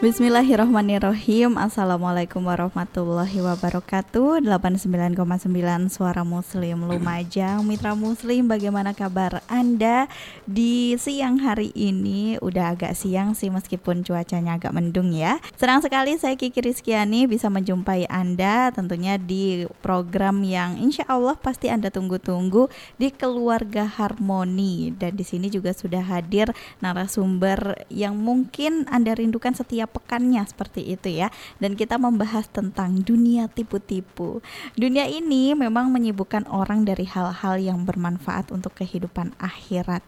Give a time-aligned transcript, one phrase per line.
[0.00, 1.60] Bismillahirrahmanirrahim.
[1.60, 4.40] Assalamualaikum warahmatullahi wabarakatuh.
[4.48, 5.12] 89,9
[5.92, 10.08] Suara Muslim Lumajang Mitra Muslim bagaimana kabar Anda
[10.48, 12.40] di siang hari ini?
[12.40, 15.36] Udah agak siang sih meskipun cuacanya agak mendung ya.
[15.60, 21.68] Senang sekali saya Kiki Rizkyani bisa menjumpai Anda Tentunya di program yang insya Allah pasti
[21.68, 24.96] Anda tunggu-tunggu Di Keluarga Harmoni.
[24.96, 31.10] Dan di sini juga sudah hadir narasumber yang mungkin Anda rindukan setiap pekannya seperti itu
[31.10, 31.28] ya.
[31.58, 34.40] Dan kita membahas tentang dunia tipu-tipu.
[34.78, 40.06] Dunia ini memang menyibukkan orang dari hal-hal yang bermanfaat untuk kehidupan akhirat.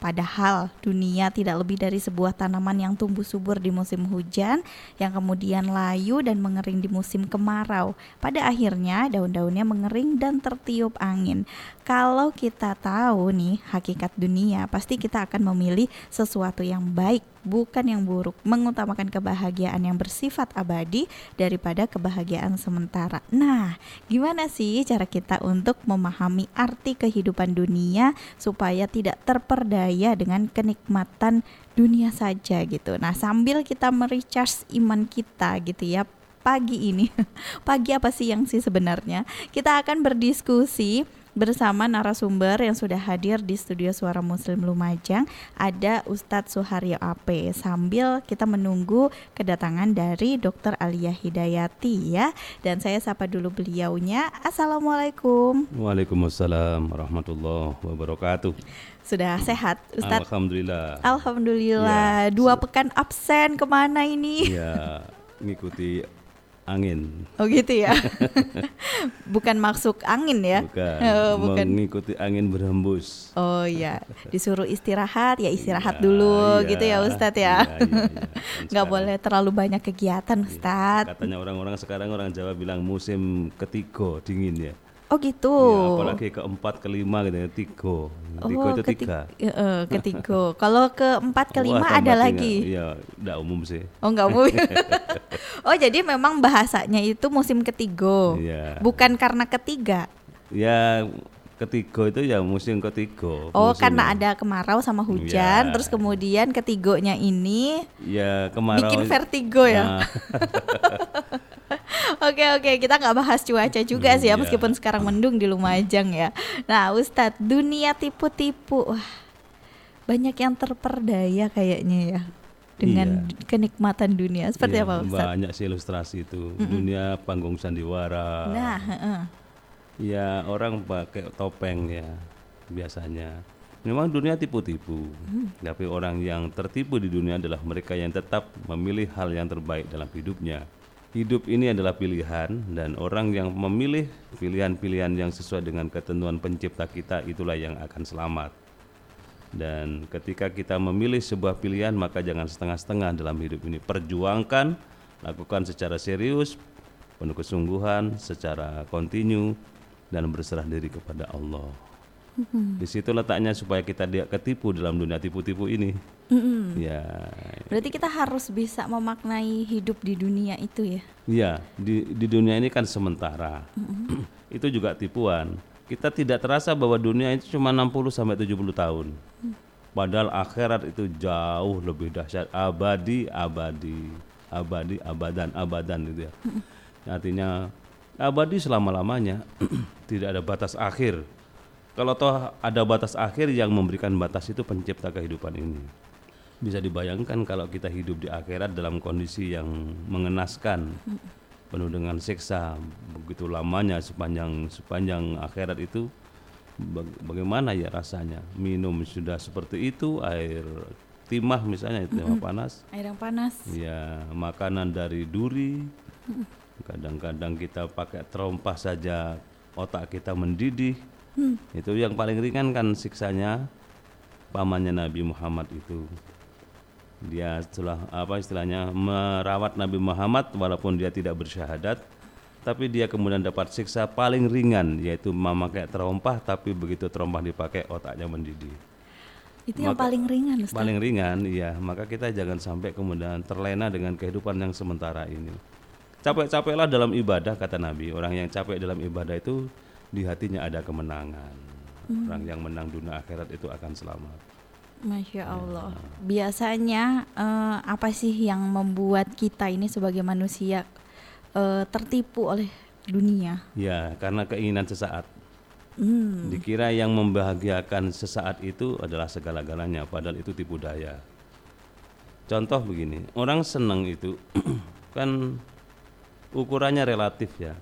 [0.00, 4.64] Padahal dunia tidak lebih dari sebuah tanaman yang tumbuh subur di musim hujan,
[4.96, 7.96] yang kemudian layu dan mengering di musim kemarau.
[8.20, 11.44] Pada akhirnya daun-daunnya mengering dan tertiup angin.
[11.84, 18.02] Kalau kita tahu nih hakikat dunia, pasti kita akan memilih sesuatu yang baik bukan yang
[18.04, 23.24] buruk, mengutamakan kebahagiaan yang bersifat abadi daripada kebahagiaan sementara.
[23.32, 31.42] Nah, gimana sih cara kita untuk memahami arti kehidupan dunia supaya tidak terperdaya dengan kenikmatan
[31.78, 33.00] dunia saja gitu.
[33.00, 36.04] Nah, sambil kita merecharge iman kita gitu ya
[36.40, 37.08] pagi ini.
[37.68, 39.28] pagi apa sih yang sih sebenarnya?
[39.52, 46.58] Kita akan berdiskusi bersama narasumber yang sudah hadir di studio Suara Muslim Lumajang ada Ustadz
[46.58, 50.74] Suharyo AP sambil kita menunggu kedatangan dari Dr.
[50.76, 52.34] Alia Hidayati ya.
[52.60, 54.28] Dan saya sapa dulu beliaunya.
[54.42, 55.70] Assalamualaikum.
[55.74, 58.52] Waalaikumsalam warahmatullahi wabarakatuh.
[59.06, 60.28] Sudah sehat Ustadz?
[60.28, 61.02] Alhamdulillah.
[61.02, 62.28] Alhamdulillah.
[62.28, 64.54] Ya, dua pekan absen ke mana ini?
[64.54, 65.02] Ya
[65.40, 66.04] ngikuti
[66.70, 67.26] angin.
[67.34, 67.90] Oh gitu ya.
[69.34, 70.60] bukan masuk angin ya.
[70.62, 70.98] Bukan.
[71.10, 71.66] Oh, bukan.
[71.66, 73.34] Mengikuti angin berhembus.
[73.34, 73.98] Oh iya.
[74.30, 76.70] Disuruh istirahat ya istirahat ya, dulu iya.
[76.70, 77.66] gitu ya Ustadz ya.
[77.66, 78.68] Iya, iya, iya.
[78.70, 80.46] Nggak boleh terlalu banyak kegiatan iya.
[80.46, 81.10] Ustadz.
[81.16, 84.74] Katanya orang-orang sekarang orang Jawa bilang musim ketiga dingin ya.
[85.10, 85.50] Oh gitu.
[85.50, 87.96] Ya, apalagi keempat, kelima gitu ya, tiga.
[88.40, 89.18] Tiga oh, itu tiga.
[89.42, 90.40] Uh, ketiga.
[90.62, 92.70] Kalau keempat, kelima Wah, ada lagi.
[92.70, 93.82] Iya, enggak umum sih.
[93.98, 94.46] Oh enggak umum.
[95.66, 98.38] oh jadi memang bahasanya itu musim ketiga.
[98.38, 98.78] Iya.
[98.78, 100.06] Bukan karena ketiga.
[100.54, 101.02] Ya
[101.58, 103.50] ketiga itu ya musim ketiga.
[103.50, 105.72] Oh, musim karena ada kemarau sama hujan, ya.
[105.74, 110.00] terus kemudian ketigonya ini ya kemarau bikin vertigo ya.
[110.00, 110.06] Nah.
[112.26, 114.40] Oke oke kita nggak bahas cuaca juga hmm, sih ya iya.
[114.40, 116.34] meskipun sekarang mendung di Lumajang ya.
[116.66, 119.06] Nah Ustadz dunia tipu-tipu wah
[120.10, 122.20] banyak yang terperdaya kayaknya ya
[122.80, 123.44] dengan iya.
[123.46, 125.30] kenikmatan dunia seperti iya, apa Ustadz?
[125.36, 126.70] Banyak sih ilustrasi itu mm -mm.
[126.70, 128.50] dunia panggung sandiwara.
[128.50, 129.22] Nah, uh.
[130.00, 132.08] ya orang pakai topeng ya
[132.72, 133.44] biasanya.
[133.80, 135.64] Memang dunia tipu-tipu, hmm.
[135.64, 140.04] tapi orang yang tertipu di dunia adalah mereka yang tetap memilih hal yang terbaik dalam
[140.12, 140.68] hidupnya
[141.10, 144.06] hidup ini adalah pilihan dan orang yang memilih
[144.38, 148.50] pilihan-pilihan yang sesuai dengan ketentuan pencipta kita itulah yang akan selamat.
[149.50, 153.82] Dan ketika kita memilih sebuah pilihan maka jangan setengah-setengah dalam hidup ini.
[153.82, 154.78] Perjuangkan,
[155.26, 156.54] lakukan secara serius,
[157.18, 159.58] penuh kesungguhan, secara kontinu
[160.14, 161.89] dan berserah diri kepada Allah.
[162.38, 162.66] Mm-hmm.
[162.78, 165.96] Di situ letaknya supaya kita tidak ketipu dalam dunia tipu-tipu ini.
[166.30, 166.62] Mm-hmm.
[166.78, 167.02] Ya.
[167.66, 171.02] Berarti kita harus bisa memaknai hidup di dunia itu ya?
[171.26, 173.66] Iya, di di dunia ini kan sementara.
[173.74, 174.20] Mm-hmm.
[174.56, 175.58] itu juga tipuan.
[175.90, 179.06] Kita tidak terasa bahwa dunia itu cuma 60 sampai 70 tahun.
[179.42, 179.54] Mm.
[179.90, 184.06] Padahal akhirat itu jauh lebih dahsyat, abadi, abadi,
[184.54, 186.32] abadi, abadan, abadan gitu ya.
[186.46, 186.62] Mm-hmm.
[187.10, 187.48] Artinya
[188.14, 189.42] abadi selama-lamanya,
[190.10, 191.26] tidak ada batas akhir
[191.98, 195.82] kalau toh ada batas akhir yang memberikan batas itu pencipta kehidupan ini.
[196.60, 199.66] Bisa dibayangkan kalau kita hidup di akhirat dalam kondisi yang
[200.06, 200.92] mengenaskan,
[201.72, 202.76] penuh dengan siksa,
[203.16, 206.12] begitu lamanya sepanjang sepanjang akhirat itu
[207.24, 208.44] bagaimana ya rasanya?
[208.60, 210.66] Minum sudah seperti itu, air
[211.30, 212.84] timah misalnya itu timah panas.
[212.92, 213.54] Air yang panas.
[213.72, 215.80] Ya, makanan dari duri.
[216.84, 219.36] Kadang-kadang kita pakai terompah saja
[219.76, 220.96] otak kita mendidih
[221.38, 221.56] Hmm.
[221.74, 223.70] Itu yang paling ringan kan siksanya
[224.50, 226.06] pamannya Nabi Muhammad itu.
[227.20, 232.00] Dia setelah apa istilahnya merawat Nabi Muhammad walaupun dia tidak bersyahadat
[232.60, 238.28] tapi dia kemudian dapat siksa paling ringan yaitu memakai terompah tapi begitu terompah dipakai otaknya
[238.28, 238.72] mendidih.
[239.68, 240.76] Itu yang Maka- paling ringan, Ustaz.
[240.76, 241.76] Paling ringan, iya.
[241.76, 245.52] Maka kita jangan sampai kemudian terlena dengan kehidupan yang sementara ini.
[246.20, 248.12] Capek-capeklah dalam ibadah kata Nabi.
[248.12, 249.68] Orang yang capek dalam ibadah itu
[250.10, 251.54] di hatinya ada kemenangan.
[252.10, 254.38] Orang yang menang dunia akhirat itu akan selamat.
[255.00, 255.94] Masya Allah.
[256.20, 260.84] Biasanya eh, apa sih yang membuat kita ini sebagai manusia
[261.54, 262.68] eh, tertipu oleh
[263.06, 263.62] dunia?
[263.78, 265.24] Ya, karena keinginan sesaat.
[265.96, 266.50] Hmm.
[266.50, 271.18] Dikira yang membahagiakan sesaat itu adalah segala-galanya, padahal itu tipu daya.
[272.50, 274.34] Contoh begini, orang senang itu
[275.16, 275.60] kan
[276.50, 277.78] ukurannya relatif ya.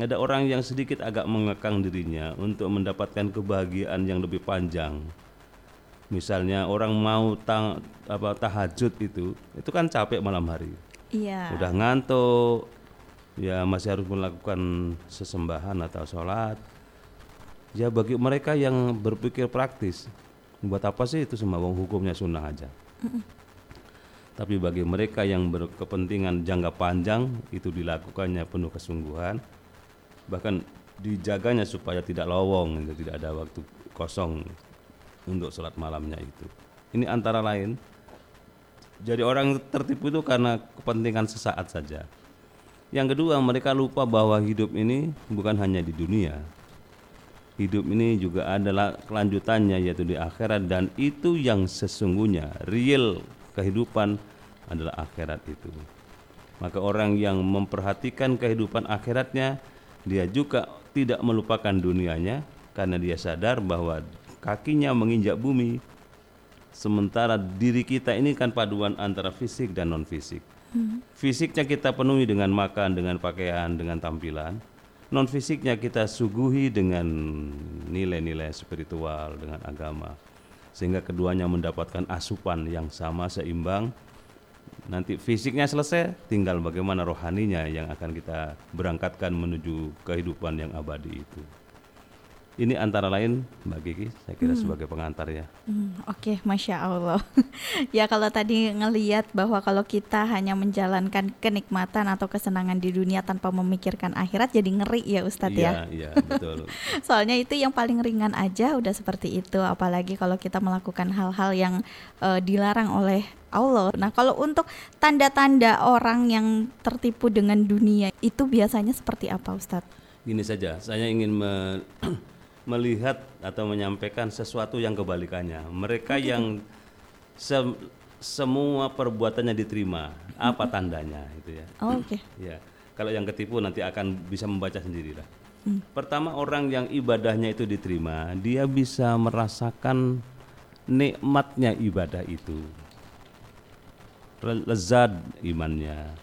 [0.00, 5.04] Ada orang yang sedikit agak mengekang dirinya untuk mendapatkan kebahagiaan yang lebih panjang.
[6.06, 10.70] Misalnya orang mau tang, apa tahajud itu, itu kan capek malam hari.
[11.10, 11.58] Iya.
[11.58, 12.70] Udah ngantuk,
[13.36, 16.56] ya masih harus melakukan sesembahan atau sholat.
[17.76, 20.08] Ya bagi mereka yang berpikir praktis,
[20.64, 22.70] buat apa sih itu semua wong hukumnya sunnah aja.
[24.36, 29.40] Tapi bagi mereka yang berkepentingan jangka panjang itu dilakukannya penuh kesungguhan,
[30.28, 30.60] bahkan
[31.00, 33.60] dijaganya supaya tidak lowong, gitu, tidak ada waktu
[33.96, 34.44] kosong
[35.24, 36.44] untuk sholat malamnya itu.
[36.92, 37.80] Ini antara lain
[39.04, 42.08] jadi orang tertipu itu karena kepentingan sesaat saja.
[42.94, 46.38] Yang kedua, mereka lupa bahwa hidup ini bukan hanya di dunia.
[47.56, 53.20] Hidup ini juga adalah kelanjutannya yaitu di akhirat dan itu yang sesungguhnya real
[53.56, 54.20] kehidupan
[54.68, 55.72] adalah akhirat itu.
[56.60, 59.60] Maka orang yang memperhatikan kehidupan akhiratnya
[60.04, 62.44] dia juga tidak melupakan dunianya
[62.76, 64.04] karena dia sadar bahwa
[64.44, 65.80] kakinya menginjak bumi
[66.76, 70.44] Sementara diri kita ini kan paduan antara fisik dan non fisik.
[71.16, 74.60] Fisiknya kita penuhi dengan makan, dengan pakaian, dengan tampilan.
[75.08, 77.08] Non fisiknya kita suguhi dengan
[77.88, 80.12] nilai-nilai spiritual, dengan agama.
[80.76, 83.96] Sehingga keduanya mendapatkan asupan yang sama seimbang.
[84.92, 91.40] Nanti fisiknya selesai, tinggal bagaimana rohaninya yang akan kita berangkatkan menuju kehidupan yang abadi itu.
[92.56, 95.44] Ini antara lain Mbak Kiki, saya kira sebagai pengantar ya.
[95.68, 97.20] Hmm, Oke, masya Allah.
[97.92, 103.52] ya kalau tadi ngeliat bahwa kalau kita hanya menjalankan kenikmatan atau kesenangan di dunia tanpa
[103.52, 105.84] memikirkan akhirat, jadi ngeri ya Ustadz ya.
[105.84, 106.64] Iya, iya, betul.
[107.06, 111.74] Soalnya itu yang paling ringan aja udah seperti itu, apalagi kalau kita melakukan hal-hal yang
[112.24, 113.20] eh, dilarang oleh
[113.52, 113.92] Allah.
[114.00, 114.64] Nah, kalau untuk
[114.96, 116.46] tanda-tanda orang yang
[116.80, 119.84] tertipu dengan dunia itu biasanya seperti apa, Ustadz?
[120.24, 121.84] Gini saja, saya ingin me-
[122.66, 125.62] melihat atau menyampaikan sesuatu yang kebalikannya.
[125.70, 126.58] Mereka yang
[127.38, 127.78] se-
[128.18, 131.66] semua perbuatannya diterima, apa tandanya itu ya?
[131.78, 132.18] Oh, Oke.
[132.42, 132.58] Ya,
[132.98, 135.26] kalau yang ketipu nanti akan bisa membaca sendiri lah.
[135.94, 140.22] Pertama orang yang ibadahnya itu diterima, dia bisa merasakan
[140.86, 142.62] nikmatnya ibadah itu,
[144.46, 145.10] lezat
[145.42, 146.14] imannya.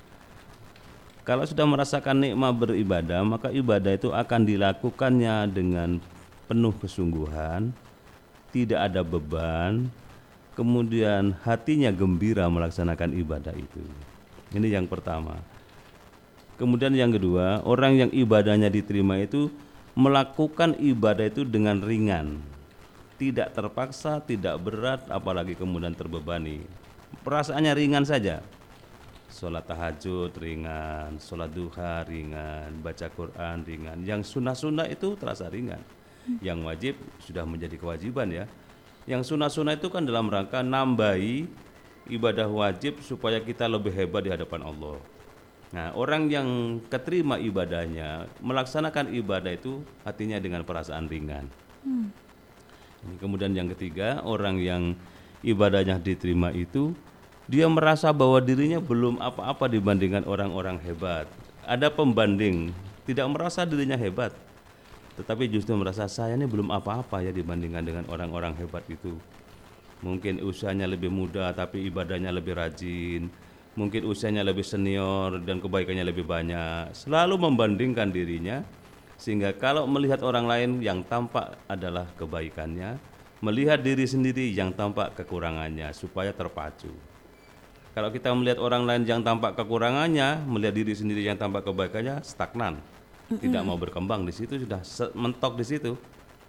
[1.28, 6.00] Kalau sudah merasakan nikmat beribadah, maka ibadah itu akan dilakukannya dengan
[6.46, 7.72] penuh kesungguhan,
[8.54, 9.90] tidak ada beban,
[10.54, 13.82] kemudian hatinya gembira melaksanakan ibadah itu.
[14.54, 15.42] Ini yang pertama.
[16.62, 19.50] Kemudian yang kedua, orang yang ibadahnya diterima itu
[19.98, 22.38] melakukan ibadah itu dengan ringan.
[23.18, 26.62] Tidak terpaksa, tidak berat, apalagi kemudian terbebani.
[27.26, 28.46] Perasaannya ringan saja.
[29.34, 33.98] Sholat tahajud ringan, sholat duha ringan, baca Quran ringan.
[34.06, 35.82] Yang sunnah-sunnah itu terasa ringan.
[36.40, 38.46] Yang wajib sudah menjadi kewajiban ya.
[39.04, 41.48] Yang sunnah-sunnah itu kan dalam rangka nambahi
[42.08, 44.98] ibadah wajib supaya kita lebih hebat di hadapan Allah.
[45.74, 51.50] Nah, orang yang keterima ibadahnya, melaksanakan ibadah itu hatinya dengan perasaan ringan.
[53.04, 54.94] Ini kemudian yang ketiga, orang yang
[55.44, 56.96] ibadahnya diterima itu
[57.50, 61.28] dia merasa bahwa dirinya belum apa-apa dibandingkan orang-orang hebat.
[61.68, 62.72] Ada pembanding,
[63.04, 64.32] tidak merasa dirinya hebat.
[65.14, 69.14] Tetapi justru merasa saya ini belum apa-apa ya dibandingkan dengan orang-orang hebat itu.
[70.02, 73.30] Mungkin usianya lebih muda tapi ibadahnya lebih rajin.
[73.74, 76.94] Mungkin usianya lebih senior dan kebaikannya lebih banyak.
[76.98, 78.66] Selalu membandingkan dirinya
[79.18, 82.98] sehingga kalau melihat orang lain yang tampak adalah kebaikannya,
[83.40, 86.92] melihat diri sendiri yang tampak kekurangannya supaya terpacu.
[87.94, 92.82] Kalau kita melihat orang lain yang tampak kekurangannya, melihat diri sendiri yang tampak kebaikannya, stagnan,
[93.38, 94.82] tidak mau berkembang di situ sudah
[95.14, 95.94] mentok di situ.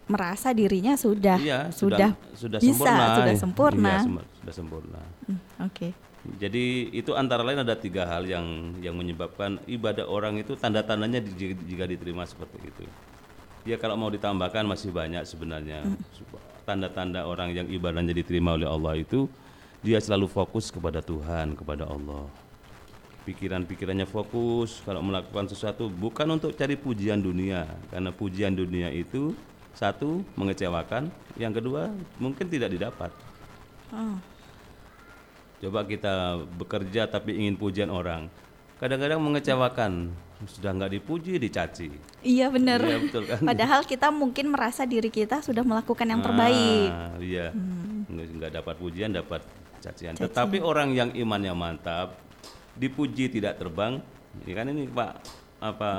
[0.05, 3.17] merasa dirinya sudah Iya, sudah, sudah bisa, sempurna.
[3.17, 3.89] sudah sempurna.
[3.89, 5.01] Iya, sem- sudah sempurna.
[5.25, 5.89] Hmm, Oke.
[6.37, 8.45] Jadi itu antara lain ada tiga hal yang
[8.81, 12.85] yang menyebabkan ibadah orang itu tanda-tandanya di- jika diterima seperti itu.
[13.65, 15.89] Ya kalau mau ditambahkan masih banyak sebenarnya
[16.65, 19.25] tanda-tanda orang yang ibadahnya diterima oleh Allah itu
[19.81, 22.29] dia selalu fokus kepada Tuhan, kepada Allah.
[23.25, 29.33] Pikiran-pikirannya fokus kalau melakukan sesuatu bukan untuk cari pujian dunia karena pujian dunia itu
[29.73, 31.91] satu mengecewakan, yang kedua
[32.21, 33.11] mungkin tidak didapat.
[33.91, 34.21] Oh.
[35.65, 38.29] Coba kita bekerja tapi ingin pujian orang.
[38.77, 40.13] Kadang-kadang mengecewakan.
[40.45, 41.89] Sudah nggak dipuji, dicaci.
[42.21, 42.85] Iya benar.
[42.85, 43.41] Iya, betul kan?
[43.41, 46.91] Padahal kita mungkin merasa diri kita sudah melakukan yang terbaik.
[46.93, 47.01] Hmm.
[47.01, 47.47] Ah, iya.
[48.05, 49.41] Nggak, nggak dapat pujian, dapat
[49.81, 50.13] cacian.
[50.13, 52.21] Tetapi orang yang imannya mantap,
[52.79, 54.03] dipuji tidak terbang.
[54.45, 55.13] Ini kan ini Pak
[55.63, 55.91] apa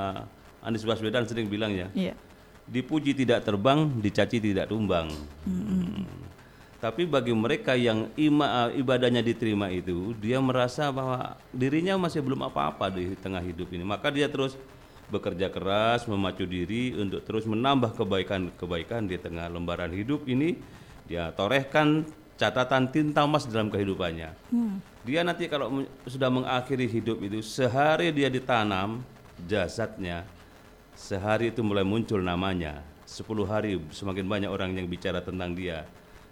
[0.62, 1.88] Anies Baswedan sering bilang ya.
[1.96, 2.14] Iya.
[2.66, 5.06] Dipuji tidak terbang, dicaci tidak tumbang.
[5.46, 6.02] Hmm.
[6.76, 12.90] Tapi bagi mereka yang ima, ibadahnya diterima itu, dia merasa bahwa dirinya masih belum apa-apa
[12.90, 13.86] di tengah hidup ini.
[13.86, 14.58] Maka dia terus
[15.06, 20.58] bekerja keras, memacu diri untuk terus menambah kebaikan-kebaikan di tengah lembaran hidup ini.
[21.06, 22.02] Dia torehkan
[22.34, 24.34] catatan tinta emas dalam kehidupannya.
[25.06, 29.06] Dia nanti kalau sudah mengakhiri hidup itu, sehari dia ditanam
[29.46, 30.26] jasadnya,
[30.96, 32.80] Sehari itu mulai muncul namanya.
[33.04, 35.84] 10 hari semakin banyak orang yang bicara tentang dia.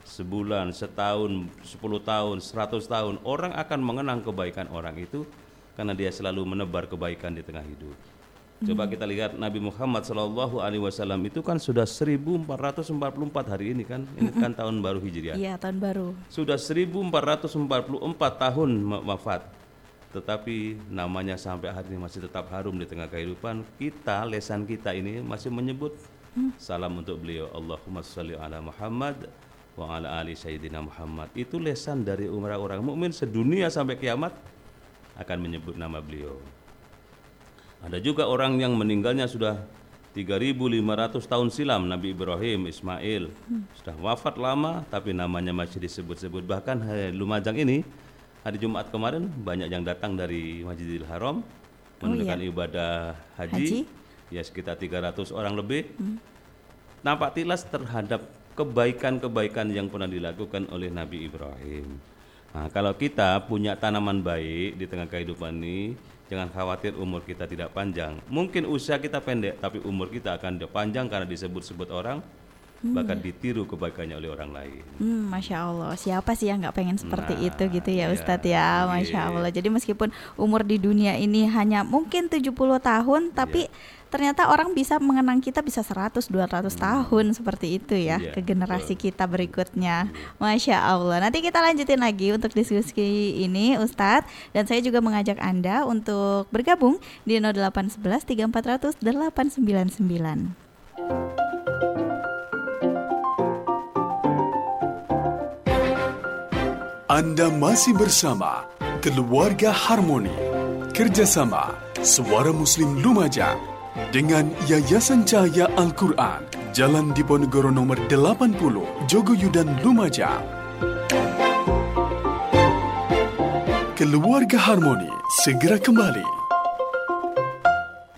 [0.09, 5.29] Sebulan, setahun, 10 tahun, 100 tahun orang akan mengenang kebaikan orang itu
[5.77, 7.93] karena dia selalu menebar kebaikan di tengah hidup.
[8.63, 12.47] Coba kita lihat Nabi Muhammad Shallallahu Alaihi Wasallam itu kan sudah 1444
[13.51, 15.35] hari ini kan, ini kan tahun baru hijriah.
[15.35, 16.15] Iya, tahun baru.
[16.31, 17.51] Sudah 1444
[18.39, 18.71] tahun
[19.03, 19.43] wafat.
[20.15, 25.19] Tetapi namanya sampai hari ini masih tetap harum di tengah kehidupan kita, lesan kita ini
[25.19, 25.91] masih menyebut
[26.55, 27.51] salam untuk beliau.
[27.51, 29.27] Allahumma sholli ala Muhammad
[29.75, 31.35] wa ala ali sayyidina Muhammad.
[31.35, 34.31] Itu lesan dari orang-orang mukmin sedunia sampai kiamat
[35.19, 36.39] akan menyebut nama beliau.
[37.85, 39.61] Ada juga orang yang meninggalnya sudah
[40.17, 43.29] 3500 tahun silam Nabi Ibrahim, Ismail.
[43.77, 46.49] Sudah wafat lama tapi namanya masih disebut-sebut.
[46.49, 47.85] Bahkan hari Lumajang ini
[48.41, 51.45] hari Jumat kemarin banyak yang datang dari Masjidil Haram
[52.01, 54.33] menunaikan ibadah haji, Haji.
[54.33, 55.93] ya sekitar 300 orang lebih.
[57.05, 58.25] Nampak tilas terhadap
[58.57, 62.01] kebaikan-kebaikan yang pernah dilakukan oleh Nabi Ibrahim.
[62.55, 67.73] Nah, kalau kita punya tanaman baik di tengah kehidupan ini, jangan khawatir umur kita tidak
[67.77, 68.19] panjang.
[68.33, 72.25] Mungkin usia kita pendek, tapi umur kita akan panjang karena disebut-sebut orang,
[72.93, 74.83] bahkan ditiru kebaikannya oleh orang lain.
[75.01, 75.97] Hmm, masya Allah.
[75.97, 79.29] Siapa sih yang nggak pengen seperti Nah, itu gitu ya, iya, Ustadz ya, masya iya.
[79.33, 79.49] Allah.
[79.49, 84.04] Jadi meskipun umur di dunia ini hanya mungkin 70 tahun, tapi Iya.
[84.15, 88.95] Ternyata orang bisa mengenang kita bisa 100, 200 tahun seperti itu ya Iya, ke generasi
[88.95, 90.07] kita berikutnya.
[90.39, 91.19] Masya Allah.
[91.19, 94.31] Nanti kita lanjutin lagi untuk diskusi ini, Ustadz.
[94.55, 100.55] Dan saya juga mengajak anda untuk bergabung di 0811 3400 899.
[107.05, 108.67] Anda masih bersama
[108.99, 110.35] Keluarga Harmoni
[110.91, 113.74] Kerjasama Suara Muslim Lumajang
[114.11, 120.43] dengan Yayasan Cahaya Al-Quran Jalan Diponegoro nomor 80 Jogoyudan Lumajang.
[123.95, 125.07] Keluarga Harmoni
[125.47, 126.44] segera kembali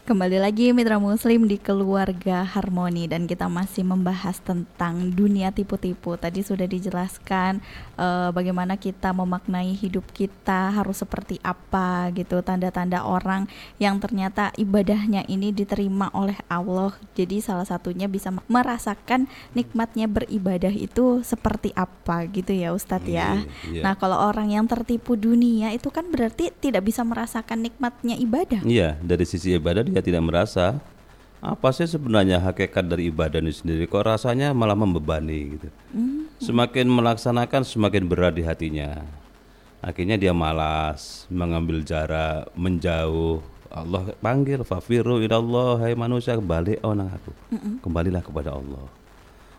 [0.06, 6.14] Kembali lagi Mitra Muslim di Keluarga Harmoni dan kita masih membahas tentang dunia tipu-tipu.
[6.14, 7.58] Tadi sudah dijelaskan
[7.98, 13.50] eh, bagaimana kita memaknai hidup kita harus seperti apa gitu, tanda-tanda orang
[13.82, 16.94] yang ternyata ibadahnya ini diterima oleh Allah.
[17.18, 19.26] Jadi salah satunya bisa merasakan
[19.58, 23.42] nikmatnya beribadah itu seperti apa gitu ya Ustadz ya.
[23.42, 23.82] Iya, iya.
[23.82, 28.62] Nah, kalau orang yang tertipu dunia itu kan berarti tidak bisa merasakan nikmatnya ibadah.
[28.62, 30.76] Iya, dari sisi ibadah dia tidak merasa
[31.41, 35.69] apa sih sebenarnya hakikat dari ibadah ini sendiri kok rasanya malah membebani gitu.
[36.37, 39.00] Semakin melaksanakan semakin berat di hatinya.
[39.81, 43.41] Akhirnya dia malas, mengambil jarak, menjauh.
[43.73, 47.33] Allah panggil fafiru ilallah hai manusia balik oh nang aku.
[47.81, 48.85] Kembalilah kepada Allah.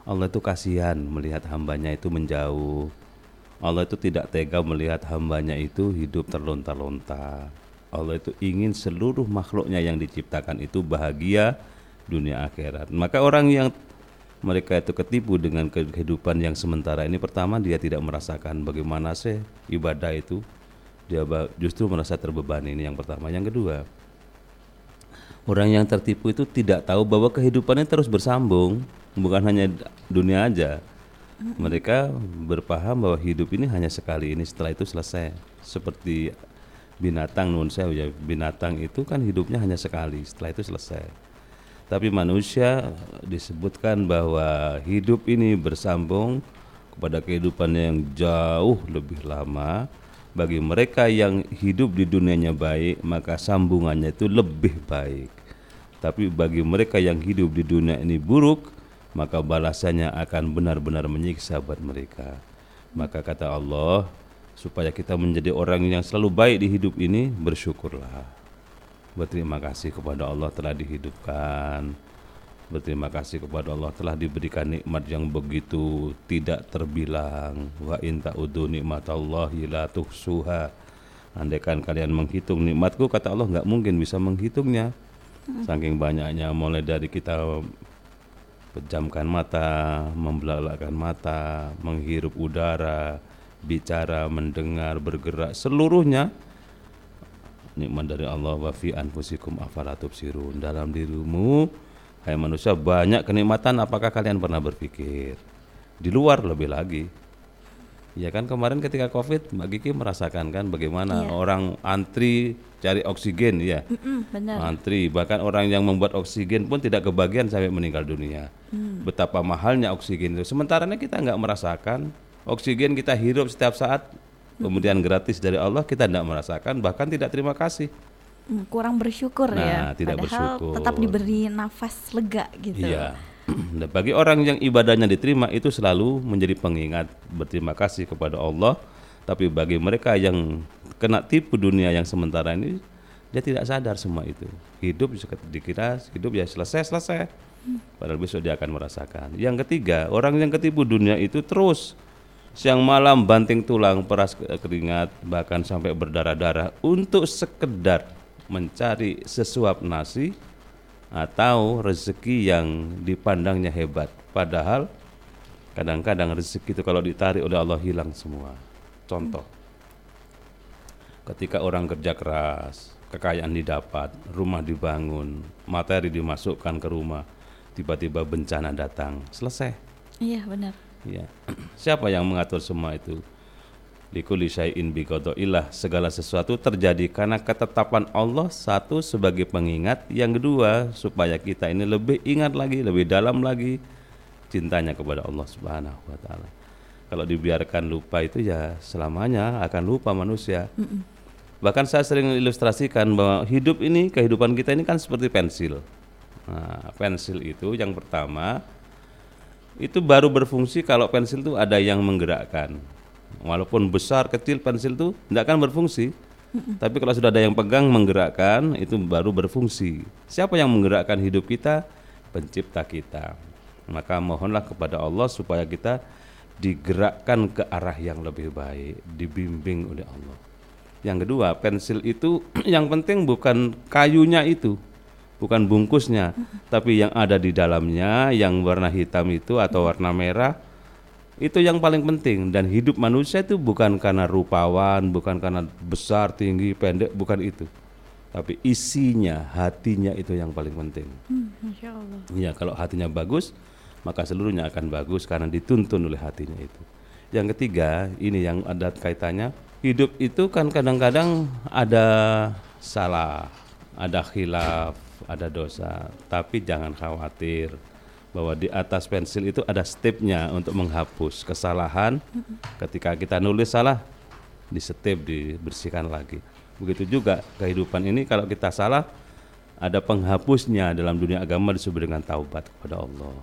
[0.05, 2.93] Allah itu kasihan melihat hambanya itu menjauh.
[3.57, 7.49] Allah itu tidak tega melihat hambanya itu hidup terlontar-lontar.
[7.87, 11.55] Allah itu ingin seluruh makhluknya yang diciptakan itu bahagia
[12.07, 12.91] dunia akhirat.
[12.91, 13.67] Maka orang yang
[14.43, 19.41] mereka itu ketipu dengan kehidupan yang sementara ini pertama dia tidak merasakan bagaimana sih
[19.71, 20.43] ibadah itu.
[21.07, 21.23] Dia
[21.55, 23.31] justru merasa terbebani ini yang pertama.
[23.31, 23.87] Yang kedua,
[25.47, 28.83] orang yang tertipu itu tidak tahu bahwa kehidupannya terus bersambung.
[29.17, 29.65] bukan hanya
[30.13, 30.77] dunia aja.
[31.41, 32.13] Mereka
[32.45, 35.33] berpaham bahwa hidup ini hanya sekali ini setelah itu selesai.
[35.65, 36.37] Seperti
[36.97, 41.05] binatang nun saya ya binatang itu kan hidupnya hanya sekali setelah itu selesai.
[41.87, 42.91] Tapi manusia
[43.23, 46.43] disebutkan bahwa hidup ini bersambung
[46.91, 49.87] kepada kehidupan yang jauh lebih lama.
[50.37, 55.33] Bagi mereka yang hidup di dunianya baik, maka sambungannya itu lebih baik.
[55.97, 58.69] Tapi bagi mereka yang hidup di dunia ini buruk,
[59.17, 62.37] maka balasannya akan benar-benar menyiksa buat mereka.
[62.93, 64.05] Maka kata Allah,
[64.57, 68.25] supaya kita menjadi orang yang selalu baik di hidup ini, bersyukurlah.
[69.13, 71.93] Berterima kasih kepada Allah telah dihidupkan.
[72.67, 77.69] Berterima kasih kepada Allah telah diberikan nikmat yang begitu tidak terbilang.
[77.79, 80.73] Wa in ta'udu nikmatallahi la tuhsuha.
[81.37, 84.91] Andaikan kalian menghitung nikmatku kata Allah nggak mungkin bisa menghitungnya.
[85.63, 87.63] Saking banyaknya mulai dari kita
[88.75, 93.23] pejamkan mata, membelalakkan mata, menghirup udara,
[93.63, 96.29] bicara, mendengar, bergerak, seluruhnya
[97.77, 100.57] nikmat dari Allah wa fi anfusikum afala tubsirun.
[100.57, 101.69] Dalam dirimu
[102.25, 105.37] hai manusia banyak kenikmatan apakah kalian pernah berpikir?
[105.97, 107.05] Di luar lebih lagi.
[108.17, 111.37] Ya kan kemarin ketika Covid Mbak Kiki merasakan kan bagaimana Iya.
[111.37, 113.85] orang antri cari oksigen ya.
[114.33, 114.57] Benar.
[114.73, 118.49] Antri, bahkan orang yang membuat oksigen pun tidak kebagian sampai meninggal dunia.
[119.05, 120.49] Betapa mahalnya oksigen itu.
[120.49, 122.09] Sementara kita nggak merasakan
[122.47, 124.07] oksigen kita hirup setiap saat,
[124.57, 127.91] kemudian gratis dari Allah kita tidak merasakan, bahkan tidak terima kasih.
[128.47, 129.99] Mm, kurang bersyukur Nah, ya.
[129.99, 130.73] tidak Padahal bersyukur.
[130.79, 132.87] tetap diberi nafas lega gitu.
[132.87, 133.19] Iya.
[133.79, 138.79] Dan bagi orang yang ibadahnya diterima itu selalu menjadi pengingat berterima kasih kepada Allah.
[139.27, 140.63] Tapi bagi mereka yang
[141.03, 142.79] kena tipu dunia yang sementara ini,
[143.27, 144.47] dia tidak sadar semua itu.
[144.79, 145.11] Hidup
[145.51, 147.27] dikira hidup ya selesai selesai.
[147.99, 149.35] Padahal besok dia akan merasakan.
[149.35, 151.99] Yang ketiga, orang yang ketipu dunia itu terus
[152.57, 158.09] siang malam banting tulang, peras ke- keringat, bahkan sampai berdarah-darah untuk sekedar
[158.49, 160.33] mencari sesuap nasi
[161.13, 164.09] atau rezeki yang dipandangnya hebat.
[164.33, 164.89] Padahal
[165.77, 168.57] kadang-kadang rezeki itu kalau ditarik oleh Allah hilang semua.
[169.05, 169.45] Contoh,
[171.29, 177.21] ketika orang kerja keras, kekayaan didapat, rumah dibangun, materi dimasukkan ke rumah,
[177.77, 179.77] tiba-tiba bencana datang, selesai.
[180.17, 180.86] Iya, benar.
[181.07, 181.25] Ya.
[181.79, 183.23] Siapa yang mengatur semua itu?
[184.07, 191.35] Likuli syai'in biqada'illah segala sesuatu terjadi karena ketetapan Allah satu sebagai pengingat, yang kedua supaya
[191.35, 193.83] kita ini lebih ingat lagi, lebih dalam lagi
[194.47, 196.47] cintanya kepada Allah Subhanahu wa taala.
[197.07, 200.71] Kalau dibiarkan lupa itu ya selamanya akan lupa manusia.
[201.59, 205.83] Bahkan saya sering ilustrasikan bahwa hidup ini, kehidupan kita ini kan seperti pensil.
[206.47, 208.63] Nah, pensil itu yang pertama
[209.77, 212.77] itu baru berfungsi kalau pensil itu ada yang menggerakkan.
[213.45, 216.13] Walaupun besar kecil pensil itu tidak akan berfungsi.
[216.81, 220.01] Tapi kalau sudah ada yang pegang menggerakkan itu baru berfungsi.
[220.25, 221.85] Siapa yang menggerakkan hidup kita?
[222.33, 223.37] Pencipta kita.
[223.85, 226.01] Maka mohonlah kepada Allah supaya kita
[226.57, 230.37] digerakkan ke arah yang lebih baik, dibimbing oleh Allah.
[231.05, 234.81] Yang kedua, pensil itu yang penting bukan kayunya itu,
[235.37, 236.33] bukan bungkusnya,
[236.67, 240.57] tapi yang ada di dalamnya, yang warna hitam itu atau warna merah,
[241.37, 242.49] itu yang paling penting.
[242.49, 247.65] Dan hidup manusia itu bukan karena rupawan, bukan karena besar, tinggi, pendek, bukan itu.
[248.33, 251.07] Tapi isinya, hatinya itu yang paling penting.
[251.29, 252.19] Hmm, Masya Allah.
[252.33, 253.55] Iya, kalau hatinya bagus,
[254.03, 256.81] maka seluruhnya akan bagus karena dituntun oleh hatinya itu.
[257.33, 259.51] Yang ketiga, ini yang ada kaitannya,
[259.83, 262.07] hidup itu kan kadang-kadang ada
[262.79, 263.51] salah,
[263.97, 267.75] ada khilaf, ada dosa, tapi jangan khawatir
[268.31, 272.23] bahwa di atas pensil itu ada stepnya untuk menghapus kesalahan.
[272.79, 273.99] Ketika kita nulis salah,
[274.67, 276.39] di step dibersihkan lagi.
[276.77, 279.07] Begitu juga kehidupan ini kalau kita salah
[279.77, 283.35] ada penghapusnya dalam dunia agama disebut dengan taubat kepada Allah.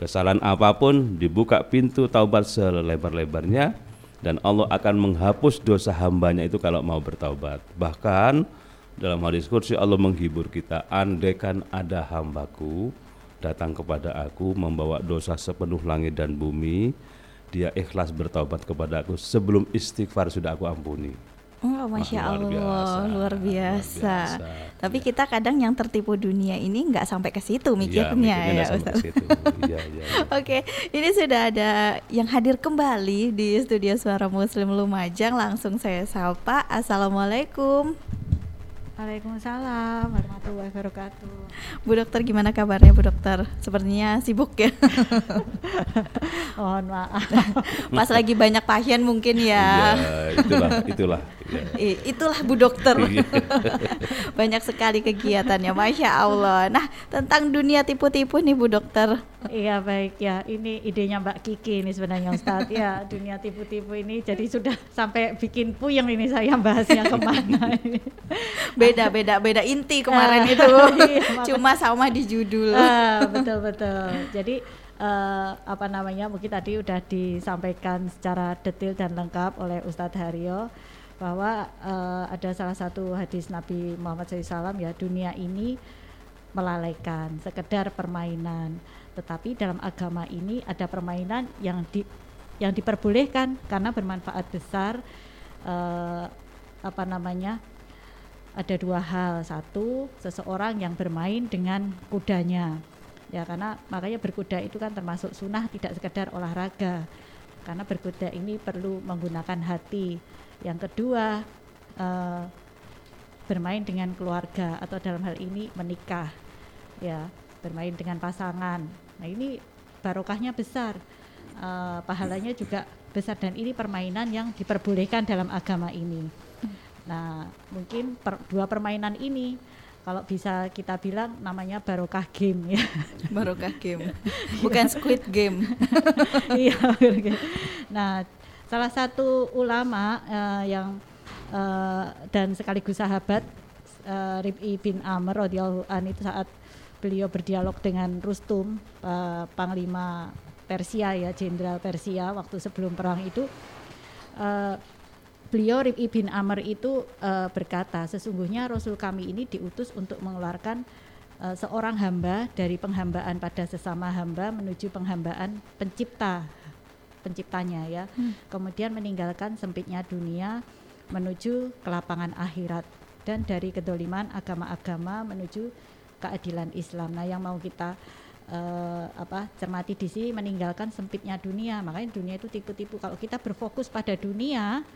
[0.00, 3.76] Kesalahan apa pun dibuka pintu taubat selebar-lebarnya
[4.24, 7.60] dan Allah akan menghapus dosa hambanya itu kalau mau bertaubat.
[7.76, 8.44] Bahkan
[9.00, 12.92] dalam hadis kursi Allah menghibur kita, andaikan ada hambaku
[13.40, 16.92] datang kepada aku membawa dosa sepenuh langit dan bumi,
[17.48, 21.16] dia ikhlas bertaubat kepada aku sebelum istighfar sudah aku ampuni.
[21.60, 24.16] Oh, masya luar Allah, biasa, luar luar biasa.
[24.32, 24.44] biasa.
[24.80, 27.80] Tapi kita kadang yang tertipu dunia ini nggak sampai ke situ Iya,
[28.16, 28.96] mikirnya ya, Ustaz.
[28.96, 29.24] situ.
[29.68, 30.04] Iya, iya, iya.
[30.40, 31.70] Oke, ini sudah ada
[32.08, 35.36] yang hadir kembali di studio Suara Muslim Lumajang.
[35.36, 36.64] Langsung saya sapa.
[36.64, 37.92] Assalamualaikum.
[39.00, 41.32] Waalaikumsalam warahmatullahi wabarakatuh.
[41.88, 43.48] Bu dokter gimana kabarnya Bu dokter?
[43.64, 44.76] Sepertinya sibuk ya.
[46.60, 47.24] Mohon maaf.
[47.96, 49.96] Pas lagi banyak pasien mungkin ya.
[49.96, 51.20] Ya, itulah, itulah.
[51.48, 51.64] Ya.
[52.04, 52.92] Itulah Bu dokter.
[53.08, 53.24] Iya.
[54.38, 56.68] banyak sekali kegiatannya, masya Allah.
[56.68, 59.16] Nah tentang dunia tipu-tipu nih Bu dokter.
[59.48, 64.44] Iya baik ya, ini idenya Mbak Kiki ini sebenarnya Ustadz ya dunia tipu-tipu ini jadi
[64.44, 68.04] sudah sampai bikin puyeng ini saya bahasnya ke mana ini.
[68.90, 70.72] Beda beda beda inti kemarin Ah, itu.
[71.06, 71.22] iya.
[71.48, 72.74] Cuma sama di judul.
[72.74, 74.10] Ah, betul betul.
[74.34, 74.58] Jadi
[74.98, 80.68] eh, apa namanya mungkin tadi udah disampaikan secara detail dan lengkap oleh Ustadz Haryo
[81.16, 85.76] bahwa eh, ada salah satu hadis Nabi Muhammad SAW ya dunia ini
[86.50, 88.82] melalaikan sekedar permainan
[89.14, 92.02] tetapi dalam agama ini ada permainan yang di
[92.58, 94.98] yang diperbolehkan karena bermanfaat besar
[95.62, 96.24] eh,
[96.80, 97.60] apa namanya
[98.60, 99.40] ada dua hal.
[99.40, 102.76] Satu seseorang yang bermain dengan kudanya.
[103.32, 107.08] Ya karena makanya berkuda itu kan termasuk sunnah tidak sekedar olahraga.
[107.64, 110.20] Karena berkuda ini perlu menggunakan hati.
[110.60, 111.40] Yang kedua
[111.96, 112.42] eh,
[113.48, 116.28] bermain dengan keluarga atau dalam hal ini menikah.
[117.00, 117.32] Ya
[117.64, 118.84] bermain dengan pasangan.
[119.16, 119.56] Nah ini
[120.04, 121.00] barokahnya besar.
[121.56, 122.84] Eh, pahalanya juga
[123.16, 123.40] besar.
[123.40, 126.49] Dan ini permainan yang diperbolehkan dalam agama ini
[127.10, 129.58] nah mungkin per- dua permainan ini
[130.06, 132.82] kalau bisa kita bilang namanya barokah game ya
[133.36, 134.14] Barokah game.
[134.64, 135.66] Bukan Squid Game.
[136.56, 136.78] iya
[137.90, 138.22] nah
[138.70, 141.02] salah satu ulama eh, yang
[141.50, 143.42] eh, dan sekaligus sahabat
[144.06, 146.46] eh, Rib'i bin Amr radhiyallahu an itu saat
[147.02, 150.30] beliau berdialog dengan Rustum eh, panglima
[150.70, 153.44] Persia ya jenderal Persia waktu sebelum perang itu
[154.38, 154.74] eh,
[155.50, 160.86] beliau Rib'i bin Amr itu eh, berkata sesungguhnya Rasul kami ini diutus untuk mengeluarkan
[161.42, 166.46] eh, seorang hamba dari penghambaan pada sesama hamba menuju penghambaan pencipta
[167.20, 168.04] penciptanya ya.
[168.48, 170.64] Kemudian meninggalkan sempitnya dunia
[171.10, 172.86] menuju kelapangan akhirat
[173.26, 175.68] dan dari kedoliman agama-agama menuju
[176.22, 177.12] keadilan Islam.
[177.12, 177.98] Nah yang mau kita
[178.48, 181.84] eh, apa cermati di sini meninggalkan sempitnya dunia.
[181.84, 182.96] Makanya dunia itu tipu-tipu.
[182.96, 184.86] Kalau kita berfokus pada dunia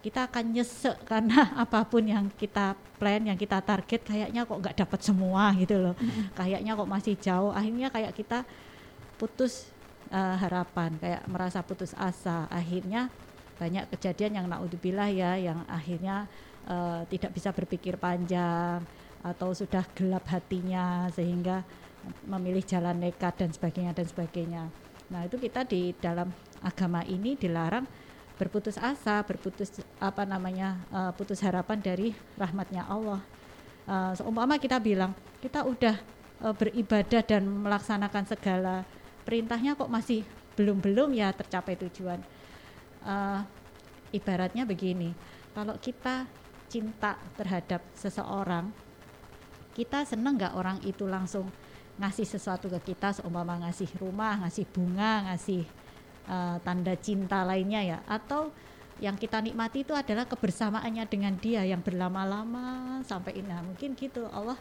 [0.00, 4.76] kita akan nyesek karena apa pun yang kita plan yang kita target kayaknya kok nggak
[4.76, 5.94] dapat semua gitu loh.
[6.36, 7.52] Kayaknya kok masih jauh.
[7.52, 8.44] Akhirnya kayak kita
[9.20, 9.68] putus
[10.08, 12.48] eh, harapan kayak merasa putus asa.
[12.48, 13.12] Akhirnya
[13.60, 16.24] banyak kejadian yang naudzubillah ya yang akhirnya
[16.64, 18.80] eh, tidak bisa berpikir panjang
[19.20, 21.60] atau sudah gelap hatinya sehingga
[22.24, 24.62] memilih jalan nekat dan sebagainya dan sebagainya.
[25.10, 26.30] Nah, itu kita di dalam
[26.62, 27.84] agama ini dilarang
[28.40, 29.68] berputus asa, berputus
[30.00, 30.80] apa namanya?
[30.88, 33.20] eh, putus harapan dari rahmatnya Allah.
[33.84, 35.12] Eh, seumpama kita bilang
[35.44, 36.00] kita udah
[36.40, 38.88] eh, beribadah dan melaksanakan segala
[39.28, 40.24] perintahnya kok masih
[40.56, 42.24] belum-belum ya tercapai tujuan.
[43.04, 43.40] Eh,
[44.16, 45.12] ibaratnya begini,
[45.52, 46.24] kalau kita
[46.72, 48.72] cinta terhadap seseorang,
[49.76, 51.46] kita seneng nggak orang itu langsung
[52.00, 55.68] ngasih sesuatu ke kita seumpama ngasih rumah ngasih bunga ngasih
[56.30, 57.98] eh, tanda cinta lainnya ya?
[58.06, 58.54] Atau
[59.00, 63.48] yang kita nikmati itu adalah kebersamaannya dengan dia yang berlama-lama sampai ini.
[63.48, 64.28] Nah, mungkin gitu.
[64.28, 64.60] Allah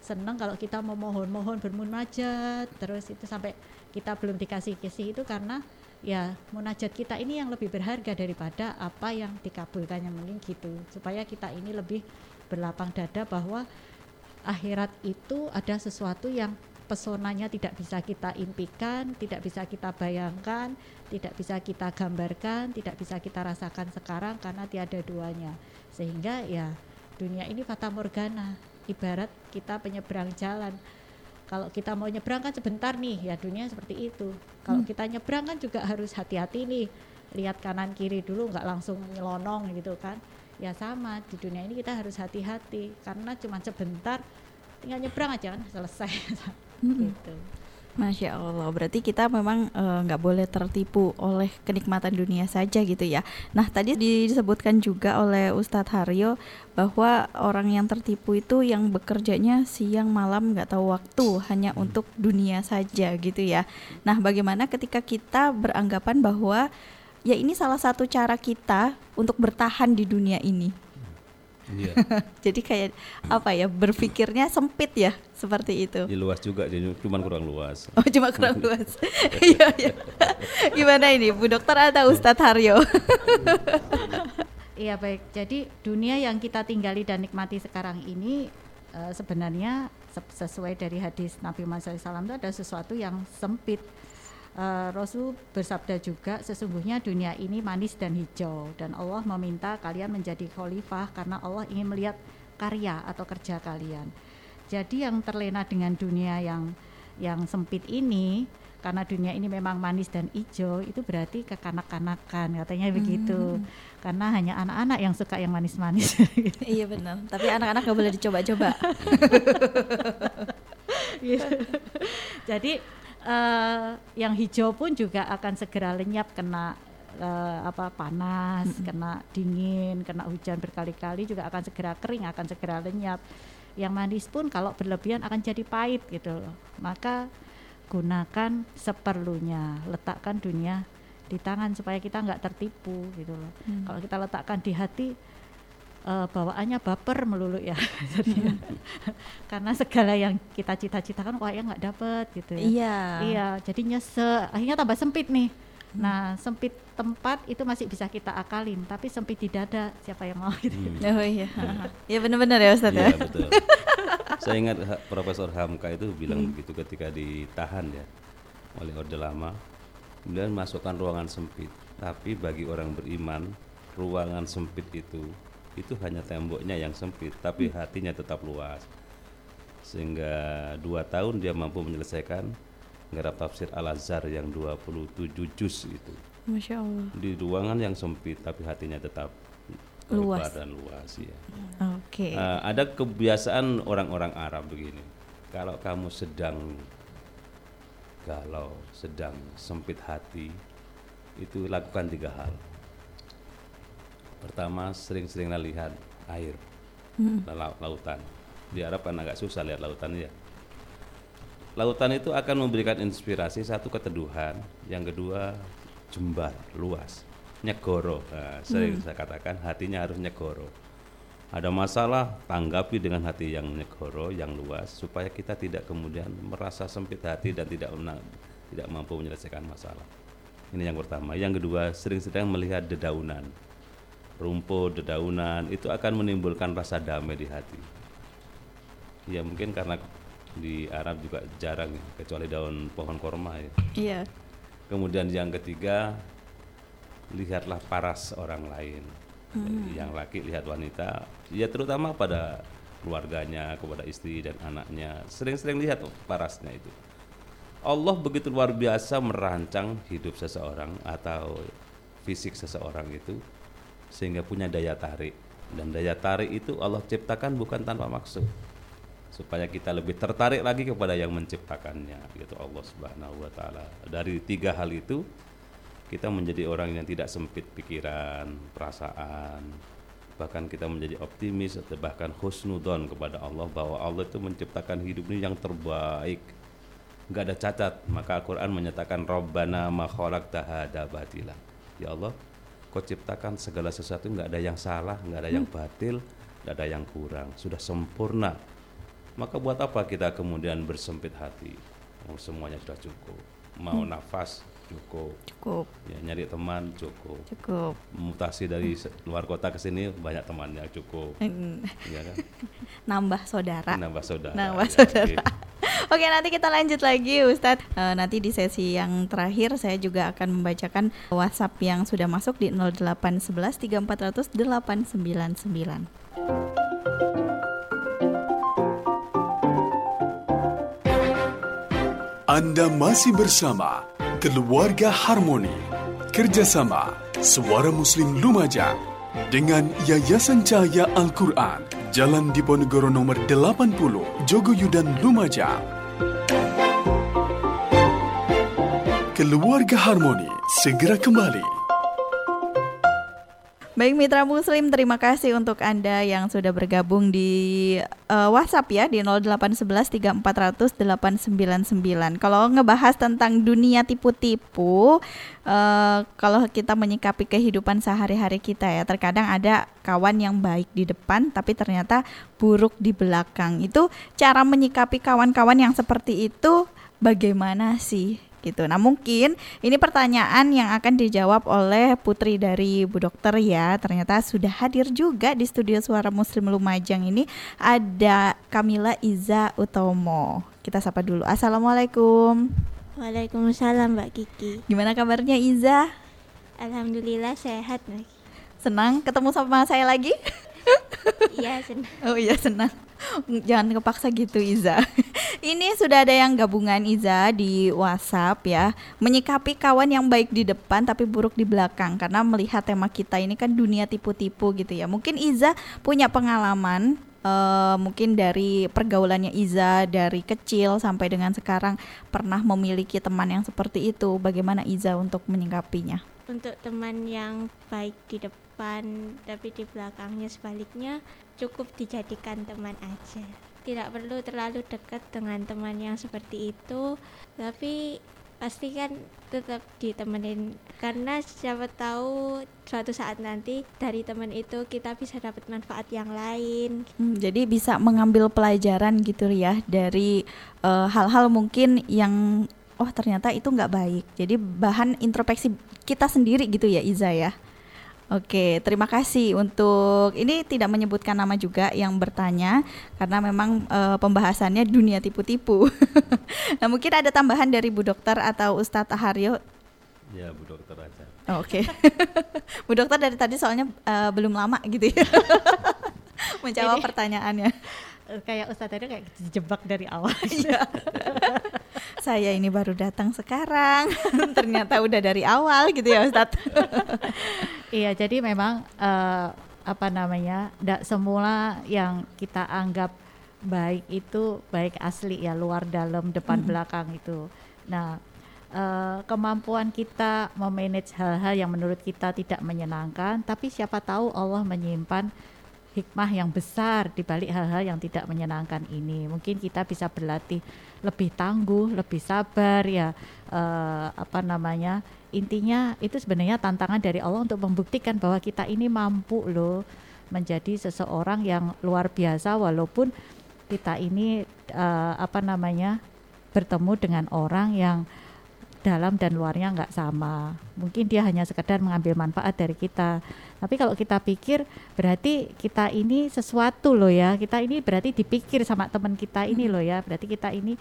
[0.00, 3.52] senang kalau kita memohon-mohon bermunajat terus itu sampai
[3.92, 5.60] kita belum dikasih kasih itu karena
[6.00, 10.08] ya munajat kita ini yang lebih berharga daripada apa yang dikabulkannya.
[10.08, 10.70] Mungkin gitu.
[10.94, 12.06] Supaya kita ini lebih
[12.46, 13.66] berlapang dada bahwa
[14.46, 16.54] akhirat itu ada sesuatu yang
[16.90, 20.74] pesonanya tidak bisa kita impikan, tidak bisa kita bayangkan,
[21.06, 25.54] tidak bisa kita gambarkan, tidak bisa kita rasakan sekarang karena tiada duanya.
[25.94, 26.74] Sehingga ya
[27.14, 28.58] dunia ini fata morgana,
[28.90, 30.74] ibarat kita penyeberang jalan.
[31.46, 34.34] Kalau kita mau nyebrang kan sebentar nih, ya dunia seperti itu.
[34.66, 36.86] Kalau kita nyebrang kan juga harus hati-hati nih,
[37.38, 40.18] lihat kanan kiri dulu, nggak langsung nyelonong gitu kan.
[40.58, 44.18] Ya sama di dunia ini kita harus hati-hati karena cuma sebentar,
[44.82, 46.10] tinggal nyebrang aja kan selesai.
[46.82, 47.32] gitu.
[47.98, 53.26] Masya Allah, berarti kita memang eh, nggak boleh tertipu oleh kenikmatan dunia saja gitu ya.
[53.50, 56.38] Nah tadi disebutkan juga oleh Ustadz Haryo
[56.78, 62.62] bahwa orang yang tertipu itu yang bekerjanya siang malam nggak tahu waktu hanya untuk dunia
[62.62, 63.66] saja gitu ya.
[64.06, 66.70] Nah bagaimana ketika kita beranggapan bahwa
[67.26, 70.89] ya ini salah satu cara kita untuk bertahan di dunia ini.
[71.70, 71.94] Iya.
[72.44, 72.90] Jadi kayak
[73.30, 76.04] apa ya berpikirnya sempit ya seperti itu.
[76.04, 77.88] Jadi luas juga, jadi cuman kurang luas.
[77.96, 78.98] Oh cuma kurang luas.
[79.40, 79.92] Iya iya.
[80.76, 82.82] Gimana ini Bu Dokter atau Ustadz Haryo?
[84.76, 85.32] Iya baik.
[85.32, 88.52] Jadi dunia yang kita tinggali dan nikmati sekarang ini
[88.92, 89.88] uh, sebenarnya
[90.34, 93.80] sesuai dari hadis Nabi Muhammad SAW itu ada sesuatu yang sempit.
[94.50, 100.50] Uh, Rasul bersabda juga sesungguhnya dunia ini manis dan hijau dan Allah meminta kalian menjadi
[100.50, 102.18] khalifah karena Allah ingin melihat
[102.58, 104.10] karya atau kerja kalian.
[104.66, 106.74] Jadi yang terlena dengan dunia yang
[107.22, 112.96] yang sempit ini karena dunia ini memang manis dan hijau itu berarti kekanak-kanakan katanya hmm.
[112.96, 113.40] begitu
[114.00, 116.16] karena hanya anak-anak yang suka yang manis-manis
[116.64, 118.72] iya benar tapi anak-anak gak boleh dicoba-coba
[121.20, 121.48] gitu.
[122.50, 122.80] jadi
[123.24, 126.76] uh, yang hijau pun juga akan segera lenyap kena
[127.18, 128.84] uh, apa panas hmm.
[128.86, 133.20] kena dingin kena hujan berkali-kali juga akan segera kering akan segera lenyap
[133.78, 137.30] yang manis pun kalau berlebihan akan jadi pahit gitu loh maka
[137.90, 140.86] gunakan seperlunya letakkan dunia
[141.30, 143.86] di tangan supaya kita nggak tertipu gitu loh hmm.
[143.86, 145.08] kalau kita letakkan di hati
[146.04, 148.56] uh, bawaannya baper melulu ya hmm.
[149.50, 154.52] karena segala yang kita cita-citakan wah ya nggak dapet gitu ya iya iya jadi nyesek
[154.52, 156.00] akhirnya tambah sempit nih hmm.
[156.00, 160.52] nah sempit tempat itu masih bisa kita akalin tapi sempit di dada siapa yang mau
[160.60, 161.04] gitu hmm.
[161.16, 161.48] oh iya
[162.12, 163.48] ya benar-benar ya Ustadz ya, ya betul
[164.40, 164.78] saya ingat
[165.12, 166.50] Profesor Hamka itu bilang hmm.
[166.56, 168.04] begitu ketika ditahan ya
[168.78, 169.50] oleh Orde Lama.
[170.22, 171.72] Kemudian masukkan ruangan sempit.
[171.98, 173.50] Tapi bagi orang beriman,
[173.96, 175.24] ruangan sempit itu
[175.78, 177.74] itu hanya temboknya yang sempit, tapi hmm.
[177.78, 178.82] hatinya tetap luas.
[179.86, 182.46] Sehingga dua tahun dia mampu menyelesaikan
[183.10, 186.14] garap tafsir Al-Azhar yang 27 juz itu.
[186.46, 187.08] Masya Allah.
[187.14, 189.30] Di ruangan yang sempit, tapi hatinya tetap
[190.10, 191.36] luas dan luas ya.
[191.94, 192.34] Oke.
[192.34, 192.34] Okay.
[192.34, 195.02] Uh, ada kebiasaan orang-orang Arab begini.
[195.50, 196.78] Kalau kamu sedang
[198.26, 200.50] galau, sedang sempit hati,
[201.38, 202.52] itu lakukan tiga hal.
[204.40, 205.92] Pertama, sering-seringlah lihat
[206.32, 206.56] air,
[207.20, 207.44] hmm.
[207.80, 208.20] lautan.
[208.70, 210.30] Di Arab kan agak susah lihat lautan ya.
[211.78, 214.58] Lautan itu akan memberikan inspirasi satu keteduhan,
[214.90, 215.54] yang kedua
[216.10, 218.24] jembar luas nyegoro.
[218.32, 219.04] Nah, sering hmm.
[219.04, 220.68] saya katakan hatinya harus nyegoro.
[221.50, 227.18] Ada masalah, tanggapi dengan hati yang nyegoro, yang luas, supaya kita tidak kemudian merasa sempit
[227.26, 227.90] hati dan tidak
[228.70, 230.06] tidak mampu menyelesaikan masalah.
[230.70, 231.34] Ini yang pertama.
[231.34, 233.50] Yang kedua, sering-sering melihat dedaunan,
[234.40, 237.76] rumput, dedaunan, itu akan menimbulkan rasa damai di hati.
[239.28, 240.00] Ya mungkin karena
[240.56, 243.70] di Arab juga jarang, kecuali daun pohon korma ya.
[243.94, 244.20] Iya.
[244.88, 246.16] Kemudian yang ketiga,
[247.36, 249.04] lihatlah paras orang lain.
[249.54, 249.92] Hmm.
[249.94, 252.64] Yang laki lihat wanita, ya terutama pada
[253.04, 255.22] keluarganya, kepada istri dan anaknya.
[255.28, 256.90] Sering-sering lihat parasnya itu.
[257.80, 261.56] Allah begitu luar biasa merancang hidup seseorang atau
[262.28, 263.40] fisik seseorang itu
[264.10, 265.32] sehingga punya daya tarik.
[265.70, 268.42] Dan daya tarik itu Allah ciptakan bukan tanpa maksud.
[269.30, 273.86] Supaya kita lebih tertarik lagi kepada yang menciptakannya gitu Allah Subhanahu wa taala.
[274.04, 275.22] Dari tiga hal itu
[276.10, 279.62] kita menjadi orang yang tidak sempit pikiran, perasaan,
[280.34, 285.46] bahkan kita menjadi optimis atau bahkan husnudon kepada Allah bahwa Allah itu menciptakan hidup ini
[285.46, 286.42] yang terbaik.
[287.30, 287.94] Nggak ada cacat.
[288.10, 291.54] Maka Al-Quran menyatakan Rabbana ma batila.
[292.02, 292.34] Ya Allah
[292.90, 295.74] kau ciptakan segala sesuatu nggak ada yang salah nggak ada yang hmm.
[295.74, 296.16] batil
[296.66, 297.48] nggak ada yang kurang.
[297.56, 298.52] Sudah sempurna.
[299.38, 301.72] Maka buat apa kita kemudian bersempit hati?
[302.28, 303.40] Oh, semuanya sudah cukup.
[303.80, 304.12] Mau hmm.
[304.12, 304.60] nafas?
[304.90, 305.32] Cukup.
[305.46, 305.86] Cukup.
[306.10, 306.90] Ya nyari teman?
[306.98, 307.38] Cukup.
[307.46, 307.94] Cukup.
[308.10, 311.38] Mutasi dari luar kota ke sini banyak temannya cukup.
[311.38, 311.86] Mm.
[312.10, 312.36] ya kan?
[313.10, 313.94] Nambah saudara.
[313.94, 315.44] Nambah saudara nambah ya, saudara.
[315.46, 315.69] Okay.
[316.08, 317.84] Oke nanti kita lanjut lagi Ustadz.
[317.92, 322.72] Uh, Nanti di sesi yang terakhir saya juga akan membacakan WhatsApp yang sudah masuk di
[322.72, 326.08] 0811 3400 899
[332.50, 334.02] Anda masih bersama
[334.42, 335.70] Keluarga Harmoni,
[336.34, 338.98] kerjasama Suara Muslim Lumajang
[339.54, 341.78] dengan Yayasan Cahaya Al-Quran,
[342.10, 345.78] Jalan Diponegoro nomor 80, Jogoyudan Lumajang.
[349.38, 350.50] Keluarga Harmoni
[350.82, 351.79] segera kembali.
[354.00, 358.00] Baik Mitra Muslim, terima kasih untuk Anda yang sudah bergabung di
[358.32, 362.40] uh, WhatsApp ya di 0811 3400 899.
[362.40, 365.20] Kalau ngebahas tentang dunia tipu-tipu,
[365.68, 371.52] uh, kalau kita menyikapi kehidupan sehari-hari kita ya, terkadang ada kawan yang baik di depan
[371.52, 372.24] tapi ternyata
[372.56, 373.84] buruk di belakang.
[373.84, 376.88] Itu cara menyikapi kawan-kawan yang seperti itu
[377.20, 378.49] bagaimana sih?
[378.60, 378.86] Gitu.
[378.86, 383.96] Nah mungkin ini pertanyaan yang akan dijawab oleh putri dari Bu Dokter ya.
[384.00, 387.44] Ternyata sudah hadir juga di studio Suara Muslim Lumajang ini
[387.80, 390.64] ada Kamila Iza Utomo.
[390.80, 391.44] Kita sapa dulu.
[391.44, 392.72] Assalamualaikum.
[393.20, 394.72] Waalaikumsalam Mbak Kiki.
[394.88, 396.08] Gimana kabarnya Iza?
[396.80, 398.24] Alhamdulillah sehat Mbak.
[398.80, 400.32] Senang ketemu sama saya lagi?
[401.52, 402.08] Iya senang.
[402.24, 402.88] Oh iya senang.
[403.68, 405.00] Jangan kepaksa gitu Iza.
[405.60, 408.96] Ini sudah ada yang gabungan Iza di WhatsApp ya.
[409.20, 413.54] Menyikapi kawan yang baik di depan tapi buruk di belakang karena melihat tema kita ini
[413.54, 415.04] kan dunia tipu-tipu gitu ya.
[415.04, 421.96] Mungkin Iza punya pengalaman uh, mungkin dari pergaulannya Iza dari kecil sampai dengan sekarang
[422.28, 424.40] pernah memiliki teman yang seperti itu.
[424.40, 426.20] Bagaimana Iza untuk menyikapinya?
[426.50, 431.20] Untuk teman yang baik di depan tapi di belakangnya sebaliknya
[431.60, 433.44] cukup dijadikan teman aja
[433.84, 437.20] tidak perlu terlalu dekat dengan teman yang seperti itu
[437.60, 438.20] tapi
[438.60, 439.08] pasti kan
[439.48, 446.04] tetap ditemenin karena siapa tahu suatu saat nanti dari teman itu kita bisa dapat manfaat
[446.12, 447.08] yang lain.
[447.16, 450.44] Hmm, jadi bisa mengambil pelajaran gitu ya dari
[450.84, 452.68] eh, hal-hal uh, mungkin yang
[453.00, 454.24] oh ternyata itu nggak baik.
[454.36, 455.72] Jadi bahan introspeksi
[456.04, 457.56] kita sendiri gitu ya Iza ya.
[458.30, 462.86] Oke, terima kasih untuk ini tidak menyebutkan nama juga yang bertanya
[463.18, 465.90] karena memang e, pembahasannya dunia tipu-tipu.
[466.78, 469.58] nah, mungkin ada tambahan dari Bu Dokter atau Ustadz Haryo?
[470.30, 471.24] Ya, Bu Dokter aja.
[471.50, 471.84] Oh, Oke, okay.
[472.86, 475.26] Bu Dokter dari tadi soalnya e, belum lama gitu ya
[476.64, 477.74] menjawab pertanyaannya.
[478.46, 480.34] Kayak Ustadz tadi kayak dijebak dari awal.
[480.50, 480.82] Iya.
[482.20, 484.12] Saya ini baru datang sekarang,
[484.58, 486.60] ternyata udah dari awal gitu ya Ustadz.
[488.00, 489.48] iya, jadi memang uh,
[489.82, 493.10] apa namanya, tidak semula yang kita anggap
[493.60, 496.68] baik itu baik asli ya luar dalam depan hmm.
[496.68, 497.48] belakang itu.
[497.88, 498.20] Nah,
[498.74, 505.32] uh, kemampuan kita memanage hal-hal yang menurut kita tidak menyenangkan, tapi siapa tahu Allah menyimpan
[505.90, 509.26] hikmah yang besar di balik hal-hal yang tidak menyenangkan ini.
[509.26, 510.62] Mungkin kita bisa berlatih
[511.02, 513.10] lebih tangguh, lebih sabar ya
[513.50, 515.02] uh, apa namanya?
[515.34, 519.82] Intinya itu sebenarnya tantangan dari Allah untuk membuktikan bahwa kita ini mampu loh
[520.30, 523.10] menjadi seseorang yang luar biasa walaupun
[523.66, 525.98] kita ini uh, apa namanya?
[526.50, 527.98] bertemu dengan orang yang
[528.80, 530.56] dalam dan luarnya nggak sama.
[530.74, 533.20] Mungkin dia hanya sekedar mengambil manfaat dari kita.
[533.60, 534.64] Tapi kalau kita pikir
[534.96, 537.36] berarti kita ini sesuatu loh ya.
[537.36, 540.00] Kita ini berarti dipikir sama teman kita ini loh ya.
[540.00, 540.80] Berarti kita ini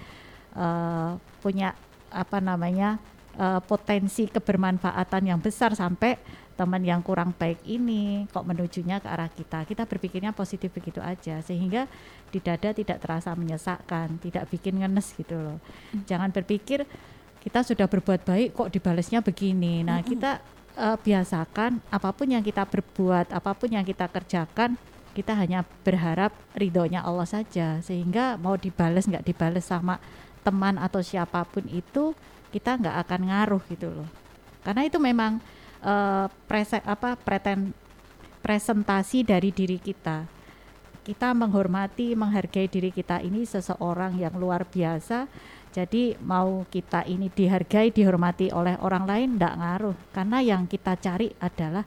[0.55, 1.75] uh, punya
[2.09, 2.97] apa namanya
[3.35, 6.17] uh, potensi kebermanfaatan yang besar sampai
[6.59, 9.63] teman yang kurang baik ini kok menujunya ke arah kita.
[9.63, 11.87] Kita berpikirnya positif begitu aja sehingga
[12.31, 15.57] di dada tidak terasa menyesakkan, tidak bikin ngenes gitu loh.
[15.95, 16.03] Hmm.
[16.03, 16.83] Jangan berpikir
[17.39, 19.87] kita sudah berbuat baik kok dibalasnya begini.
[19.87, 20.43] Nah, kita
[20.79, 24.79] uh, biasakan apa pun yang kita berbuat, apa pun yang kita kerjakan,
[25.11, 27.83] kita hanya berharap ridhonya Allah saja.
[27.83, 29.99] Sehingga mau dibalas nggak dibalas sama
[30.41, 32.15] teman atau siapa pun itu
[32.55, 34.09] kita nggak akan ngaruh gitu loh.
[34.63, 35.43] Karena itu memang
[35.83, 37.75] uh, prese, apa preten,
[38.39, 40.38] presentasi dari diri kita.
[40.99, 45.25] Kita menghormati, menghargai diri kita ini seseorang yang luar biasa
[45.69, 51.29] jadi mau kita ini dihargai, dihormati oleh orang lain tidak ngaruh karena yang kita cari
[51.37, 51.85] adalah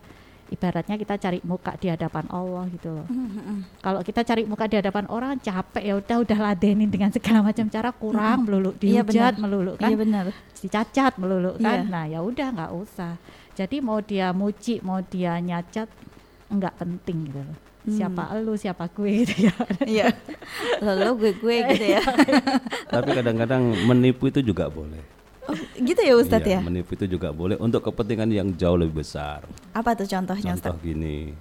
[0.55, 3.07] ibaratnya kita cari muka di hadapan Allah gitu loh.
[3.11, 3.83] Mm-hmm.
[3.83, 7.67] Kalau kita cari muka di hadapan orang capek ya udah udah ladenin dengan segala macam
[7.67, 8.47] cara kurang mm-hmm.
[8.47, 9.89] melulu iya, dihujat iya melulu kan.
[9.91, 10.25] Iya benar.
[10.55, 11.79] Dicacat melulu kan.
[11.83, 11.91] Iya.
[11.91, 13.19] Nah, ya udah nggak usah.
[13.59, 15.91] Jadi mau dia muji, mau dia nyacat
[16.53, 18.39] nggak penting gitu loh siapa hmm.
[18.47, 19.55] lu siapa gue gitu ya.
[19.83, 20.07] Iya.
[20.79, 22.03] Lalu gue gue gitu ya.
[22.95, 25.03] Tapi kadang-kadang menipu itu juga boleh.
[25.51, 26.61] Oh, gitu ya Ustadz iya, ya?
[26.63, 29.43] menipu itu juga boleh untuk kepentingan yang jauh lebih besar.
[29.75, 30.87] Apa tuh contohnya contoh Ustadz?
[30.87, 31.35] gini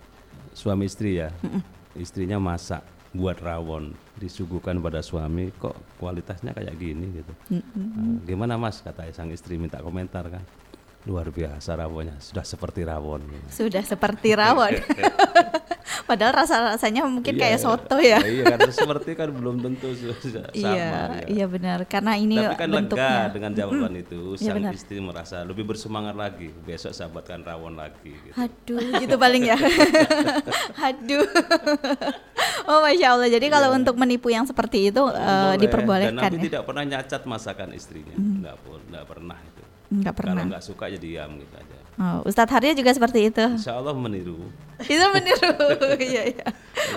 [0.58, 1.30] suami istri ya.
[1.46, 1.62] Mm-mm.
[1.92, 7.34] istrinya masak buat rawon disuguhkan pada suami kok kualitasnya kayak gini gitu.
[7.52, 8.80] Nah, gimana mas?
[8.80, 10.42] Kata sang istri minta komentar kan.
[11.06, 13.22] Luar biasa rawonnya sudah seperti rawon.
[13.52, 14.80] Sudah seperti rawon
[16.12, 20.52] padahal rasa rasanya mungkin iya, kayak soto ya iya karena seperti kan belum tentu sama
[20.52, 21.00] iya ya.
[21.32, 23.08] iya benar karena ini tapi kan bentuknya.
[23.08, 27.48] lega dengan jawaban itu iya, sang ya istri merasa lebih bersemangat lagi besok saya buatkan
[27.48, 28.36] rawon lagi gitu.
[28.36, 29.56] aduh gitu paling ya
[30.92, 31.24] aduh
[32.68, 33.52] oh masya allah jadi ya.
[33.56, 36.44] kalau untuk menipu yang seperti itu uh, diperbolehkan dan Nabi ya?
[36.52, 38.44] tidak pernah nyacat masakan istrinya hmm.
[38.44, 38.56] nggak,
[38.92, 39.62] nggak pernah itu
[39.92, 40.40] Enggak pernah.
[40.40, 41.78] Kalau nggak suka ya diam gitu aja.
[42.00, 43.44] Oh, Ustadz Harya juga seperti itu.
[43.44, 44.40] Insya Allah meniru.
[44.86, 45.54] Itu meniru,
[46.12, 46.48] iya iya.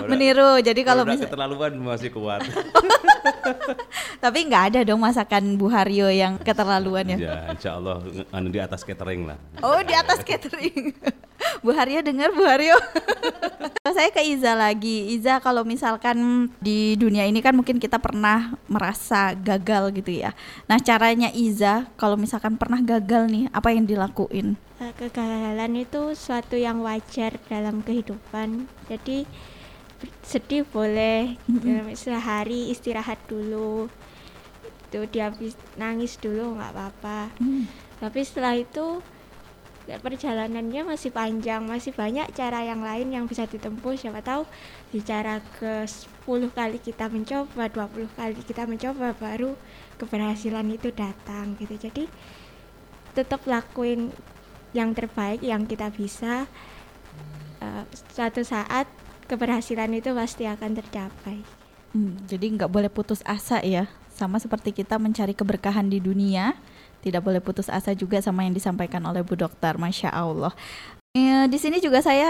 [0.07, 0.57] Meniru.
[0.61, 2.41] Jadi kalau udah misal keterlaluan masih kuat.
[4.23, 7.17] tapi nggak ada dong masakan Bu Haryo yang keterlaluan ya.
[7.17, 8.01] ya, insya Allah
[8.33, 9.37] anu di atas catering lah.
[9.61, 10.93] Oh di atas catering.
[11.63, 12.73] Bu Haryo dengar Bu Haryo.
[13.85, 15.13] Saya ke Iza lagi.
[15.13, 20.33] Iza kalau misalkan di dunia ini kan mungkin kita pernah merasa gagal gitu ya.
[20.65, 24.57] Nah caranya Iza kalau misalkan pernah gagal nih apa yang dilakuin?
[24.75, 28.69] Eh, Kegagalan itu suatu yang wajar dalam kehidupan.
[28.87, 29.25] Jadi
[30.21, 33.89] sedih boleh dalam sehari istirahat dulu.
[34.91, 35.33] Itu dia
[35.75, 37.33] nangis dulu nggak apa-apa.
[37.99, 39.01] Tapi setelah itu
[39.89, 43.97] ya, perjalanannya masih panjang, masih banyak cara yang lain yang bisa ditempuh.
[43.97, 44.43] Siapa tahu
[44.93, 49.57] di cara ke 10 kali kita mencoba, 20 kali kita mencoba baru
[49.97, 51.75] keberhasilan itu datang gitu.
[51.79, 52.05] Jadi
[53.15, 54.11] tetap lakuin
[54.75, 56.45] yang terbaik yang kita bisa.
[58.13, 58.87] Suatu saat
[59.25, 61.41] keberhasilan itu pasti akan tercapai.
[61.95, 63.89] Hmm, jadi nggak boleh putus asa ya.
[64.15, 66.55] Sama seperti kita mencari keberkahan di dunia,
[67.03, 69.75] tidak boleh putus asa juga sama yang disampaikan oleh Bu Dokter.
[69.75, 70.55] Masya Allah.
[71.15, 72.27] Ya, di sini juga saya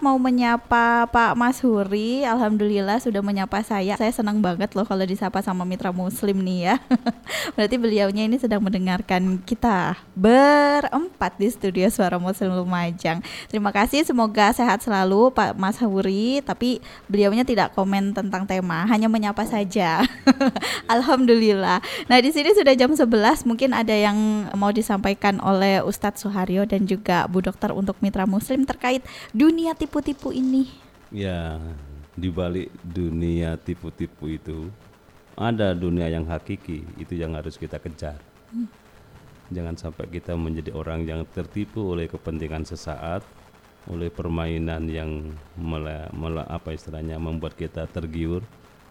[0.00, 2.24] mau menyapa Pak Mas Huri.
[2.24, 3.92] Alhamdulillah sudah menyapa saya.
[4.00, 6.76] Saya senang banget loh kalau disapa sama mitra Muslim nih ya.
[7.60, 13.20] Berarti beliaunya ini sedang mendengarkan kita berempat di studio Suara Muslim Lumajang.
[13.52, 14.00] Terima kasih.
[14.08, 16.40] Semoga sehat selalu Pak Mas Huri.
[16.40, 16.80] Tapi
[17.12, 20.08] beliaunya tidak komen tentang tema, hanya menyapa saja.
[20.88, 21.84] Alhamdulillah.
[22.08, 23.44] Nah di sini sudah jam 11.
[23.44, 28.64] Mungkin ada yang mau disampaikan oleh Ustadz Suharyo dan juga Bu Dokter untuk mitra Muslim
[28.64, 30.68] terkait dunia tipu-tipu ini.
[31.12, 31.60] Ya,
[32.16, 34.68] di balik dunia tipu-tipu itu
[35.36, 38.20] ada dunia yang hakiki, itu yang harus kita kejar.
[39.52, 43.20] Jangan sampai kita menjadi orang yang tertipu oleh kepentingan sesaat,
[43.84, 48.40] oleh permainan yang mela, mela- apa istilahnya membuat kita tergiur,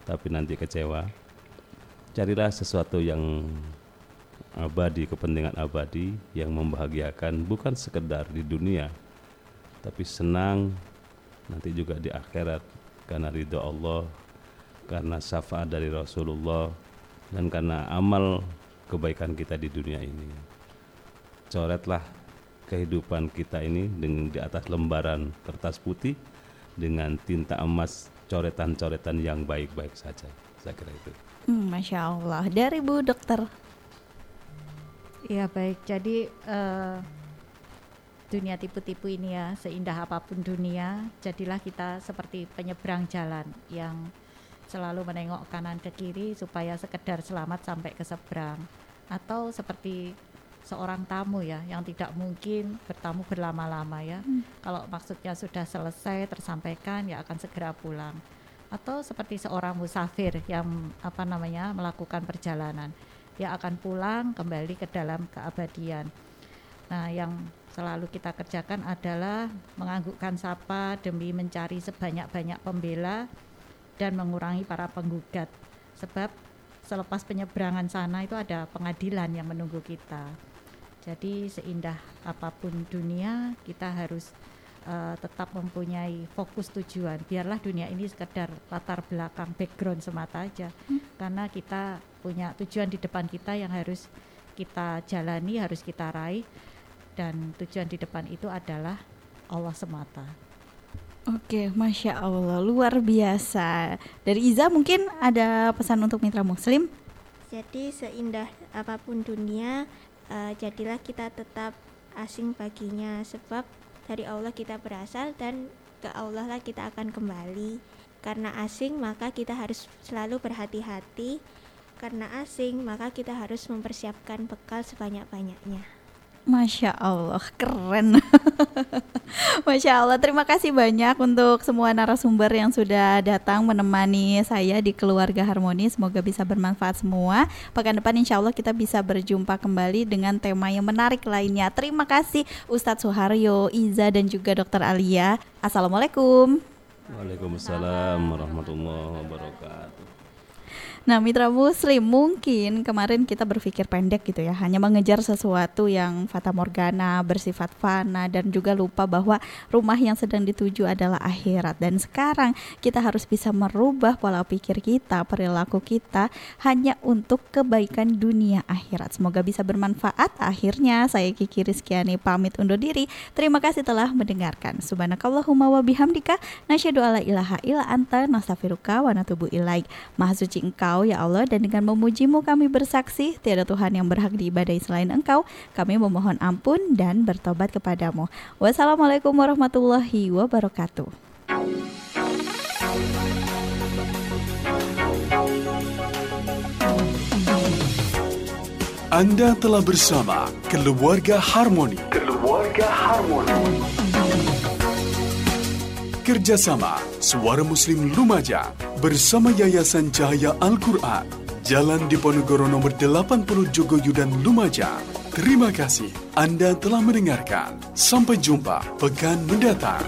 [0.05, 1.09] tapi nanti kecewa.
[2.11, 3.47] Carilah sesuatu yang
[4.53, 8.91] abadi, kepentingan abadi yang membahagiakan bukan sekedar di dunia,
[9.81, 10.69] tapi senang
[11.49, 12.61] nanti juga di akhirat
[13.09, 14.07] karena ridho Allah,
[14.87, 16.71] karena syafaat dari Rasulullah
[17.33, 18.45] dan karena amal
[18.87, 20.29] kebaikan kita di dunia ini.
[21.51, 22.03] Coretlah
[22.71, 26.15] kehidupan kita ini dengan di atas lembaran kertas putih
[26.79, 30.27] dengan tinta emas coretan-coretan yang baik-baik saja.
[30.63, 31.11] Saya kira itu.
[31.51, 32.47] Hmm, Masya Allah.
[32.47, 33.43] Dari Bu Dokter.
[35.27, 36.95] Ya baik, jadi eh,
[38.31, 44.07] dunia tipu-tipu ini ya seindah apa pun dunia, jadilah kita seperti penyeberang jalan yang
[44.71, 48.55] selalu menengok kanan ke kiri supaya sekedar selamat sampai ke seberang,
[49.11, 50.15] atau seperti
[50.63, 54.23] seorang tamu ya yang tidak mungkin bertamu berlama-lama ya.
[54.63, 58.15] Kalau maksudnya sudah selesai tersampaikan ya akan segera pulang.
[58.71, 60.63] Atau seperti seorang musafir yang
[61.03, 62.95] apa namanya melakukan perjalanan
[63.35, 66.07] dia akan pulang kembali ke dalam keabadian.
[66.91, 67.31] Nah, yang
[67.71, 69.47] selalu kita kerjakan adalah
[69.79, 73.31] menganggukkan sapa demi mencari sebanyak-banyak pembela
[73.95, 75.47] dan mengurangi para penggugat.
[75.95, 76.29] Sebab
[76.83, 80.27] selepas penyeberangan sana itu ada pengadilan yang menunggu kita.
[81.01, 81.97] Jadi seindah
[82.27, 84.35] apa pun dunia, kita harus
[84.85, 87.23] eh, tetap mempunyai fokus tujuan.
[87.25, 90.69] Biarlah dunia ini sekedar latar belakang background semata aja.
[91.15, 94.11] Karena kita punya tujuan di depan kita yang harus
[94.53, 96.45] kita jalani, harus kita raih
[97.15, 98.99] dan tujuan di depan itu adalah
[99.51, 100.23] Allah semata.
[101.29, 102.57] Oke, Masya Allah.
[102.65, 104.01] Luar biasa.
[104.25, 106.89] Dari Iza mungkin ada pesan untuk mitra Muslim?
[107.53, 109.85] Jadi seindah apa pun dunia,
[110.33, 111.77] eh, jadilah kita tetap
[112.17, 113.67] asing baginya sebab
[114.09, 115.69] dari Allah kita berasal dan
[116.01, 117.77] ke Allah lah kita akan kembali.
[118.25, 121.37] Karena asing maka kita harus selalu berhati-hati.
[122.01, 126.00] Karena asing maka kita harus mempersiapkan bekal sebanyak-banyaknya.
[126.41, 128.17] Masya Allah, keren.
[129.67, 135.45] Masya Allah, terima kasih banyak untuk semua narasumber yang sudah datang menemani saya di Keluarga
[135.45, 135.85] Harmoni.
[135.93, 137.45] Semoga bisa bermanfaat semua.
[137.77, 141.69] Pekan depan insya Allah kita bisa berjumpa kembali dengan tema yang menarik lainnya.
[141.69, 145.37] Terima kasih Ustadz Suharyo, Iza, dan juga Dokter Alia.
[145.61, 146.57] Assalamualaikum.
[147.11, 150.05] Waalaikumsalam warahmatullahi wabarakatuh.
[151.01, 156.53] Nah, mitra muslim, mungkin kemarin kita berpikir pendek gitu ya, hanya mengejar sesuatu yang fata
[156.53, 159.41] morgana, bersifat fana dan juga lupa bahwa
[159.73, 161.81] rumah yang sedang dituju adalah akhirat.
[161.81, 162.53] Dan sekarang
[162.85, 166.29] kita harus bisa merubah pola pikir kita, perilaku kita
[166.61, 169.17] hanya untuk kebaikan dunia akhirat.
[169.17, 170.37] Semoga bisa bermanfaat.
[170.37, 173.09] Akhirnya saya Kiki Rizkyani pamit undur diri.
[173.33, 174.85] Terima kasih telah mendengarkan.
[174.85, 176.37] Subhanakallahumma wa bihamdika
[176.69, 179.89] alla ilaha illa anta nastaghfiruka wa natubu ilaik.
[180.21, 180.61] Maha suci
[180.91, 185.47] Engkau ya Allah dan dengan memujimu kami bersaksi tiada Tuhan yang berhak diibadai selain Engkau.
[185.71, 188.27] Kami memohon ampun dan bertobat kepadamu.
[188.59, 191.07] Wassalamualaikum warahmatullahi wabarakatuh.
[199.15, 202.03] Anda telah bersama Keluarga Harmoni.
[202.11, 204.00] Keluarga Harmoni.
[206.31, 208.71] Kerjasama Suara Muslim Lumajang
[209.03, 211.27] bersama Yayasan Cahaya Al-Quran.
[211.59, 213.43] Jalan Diponegoro nomor 80
[213.75, 215.03] Jogoyudan Lumajang.
[215.35, 216.07] Terima kasih
[216.39, 217.75] Anda telah mendengarkan.
[217.91, 220.07] Sampai jumpa pekan mendatang.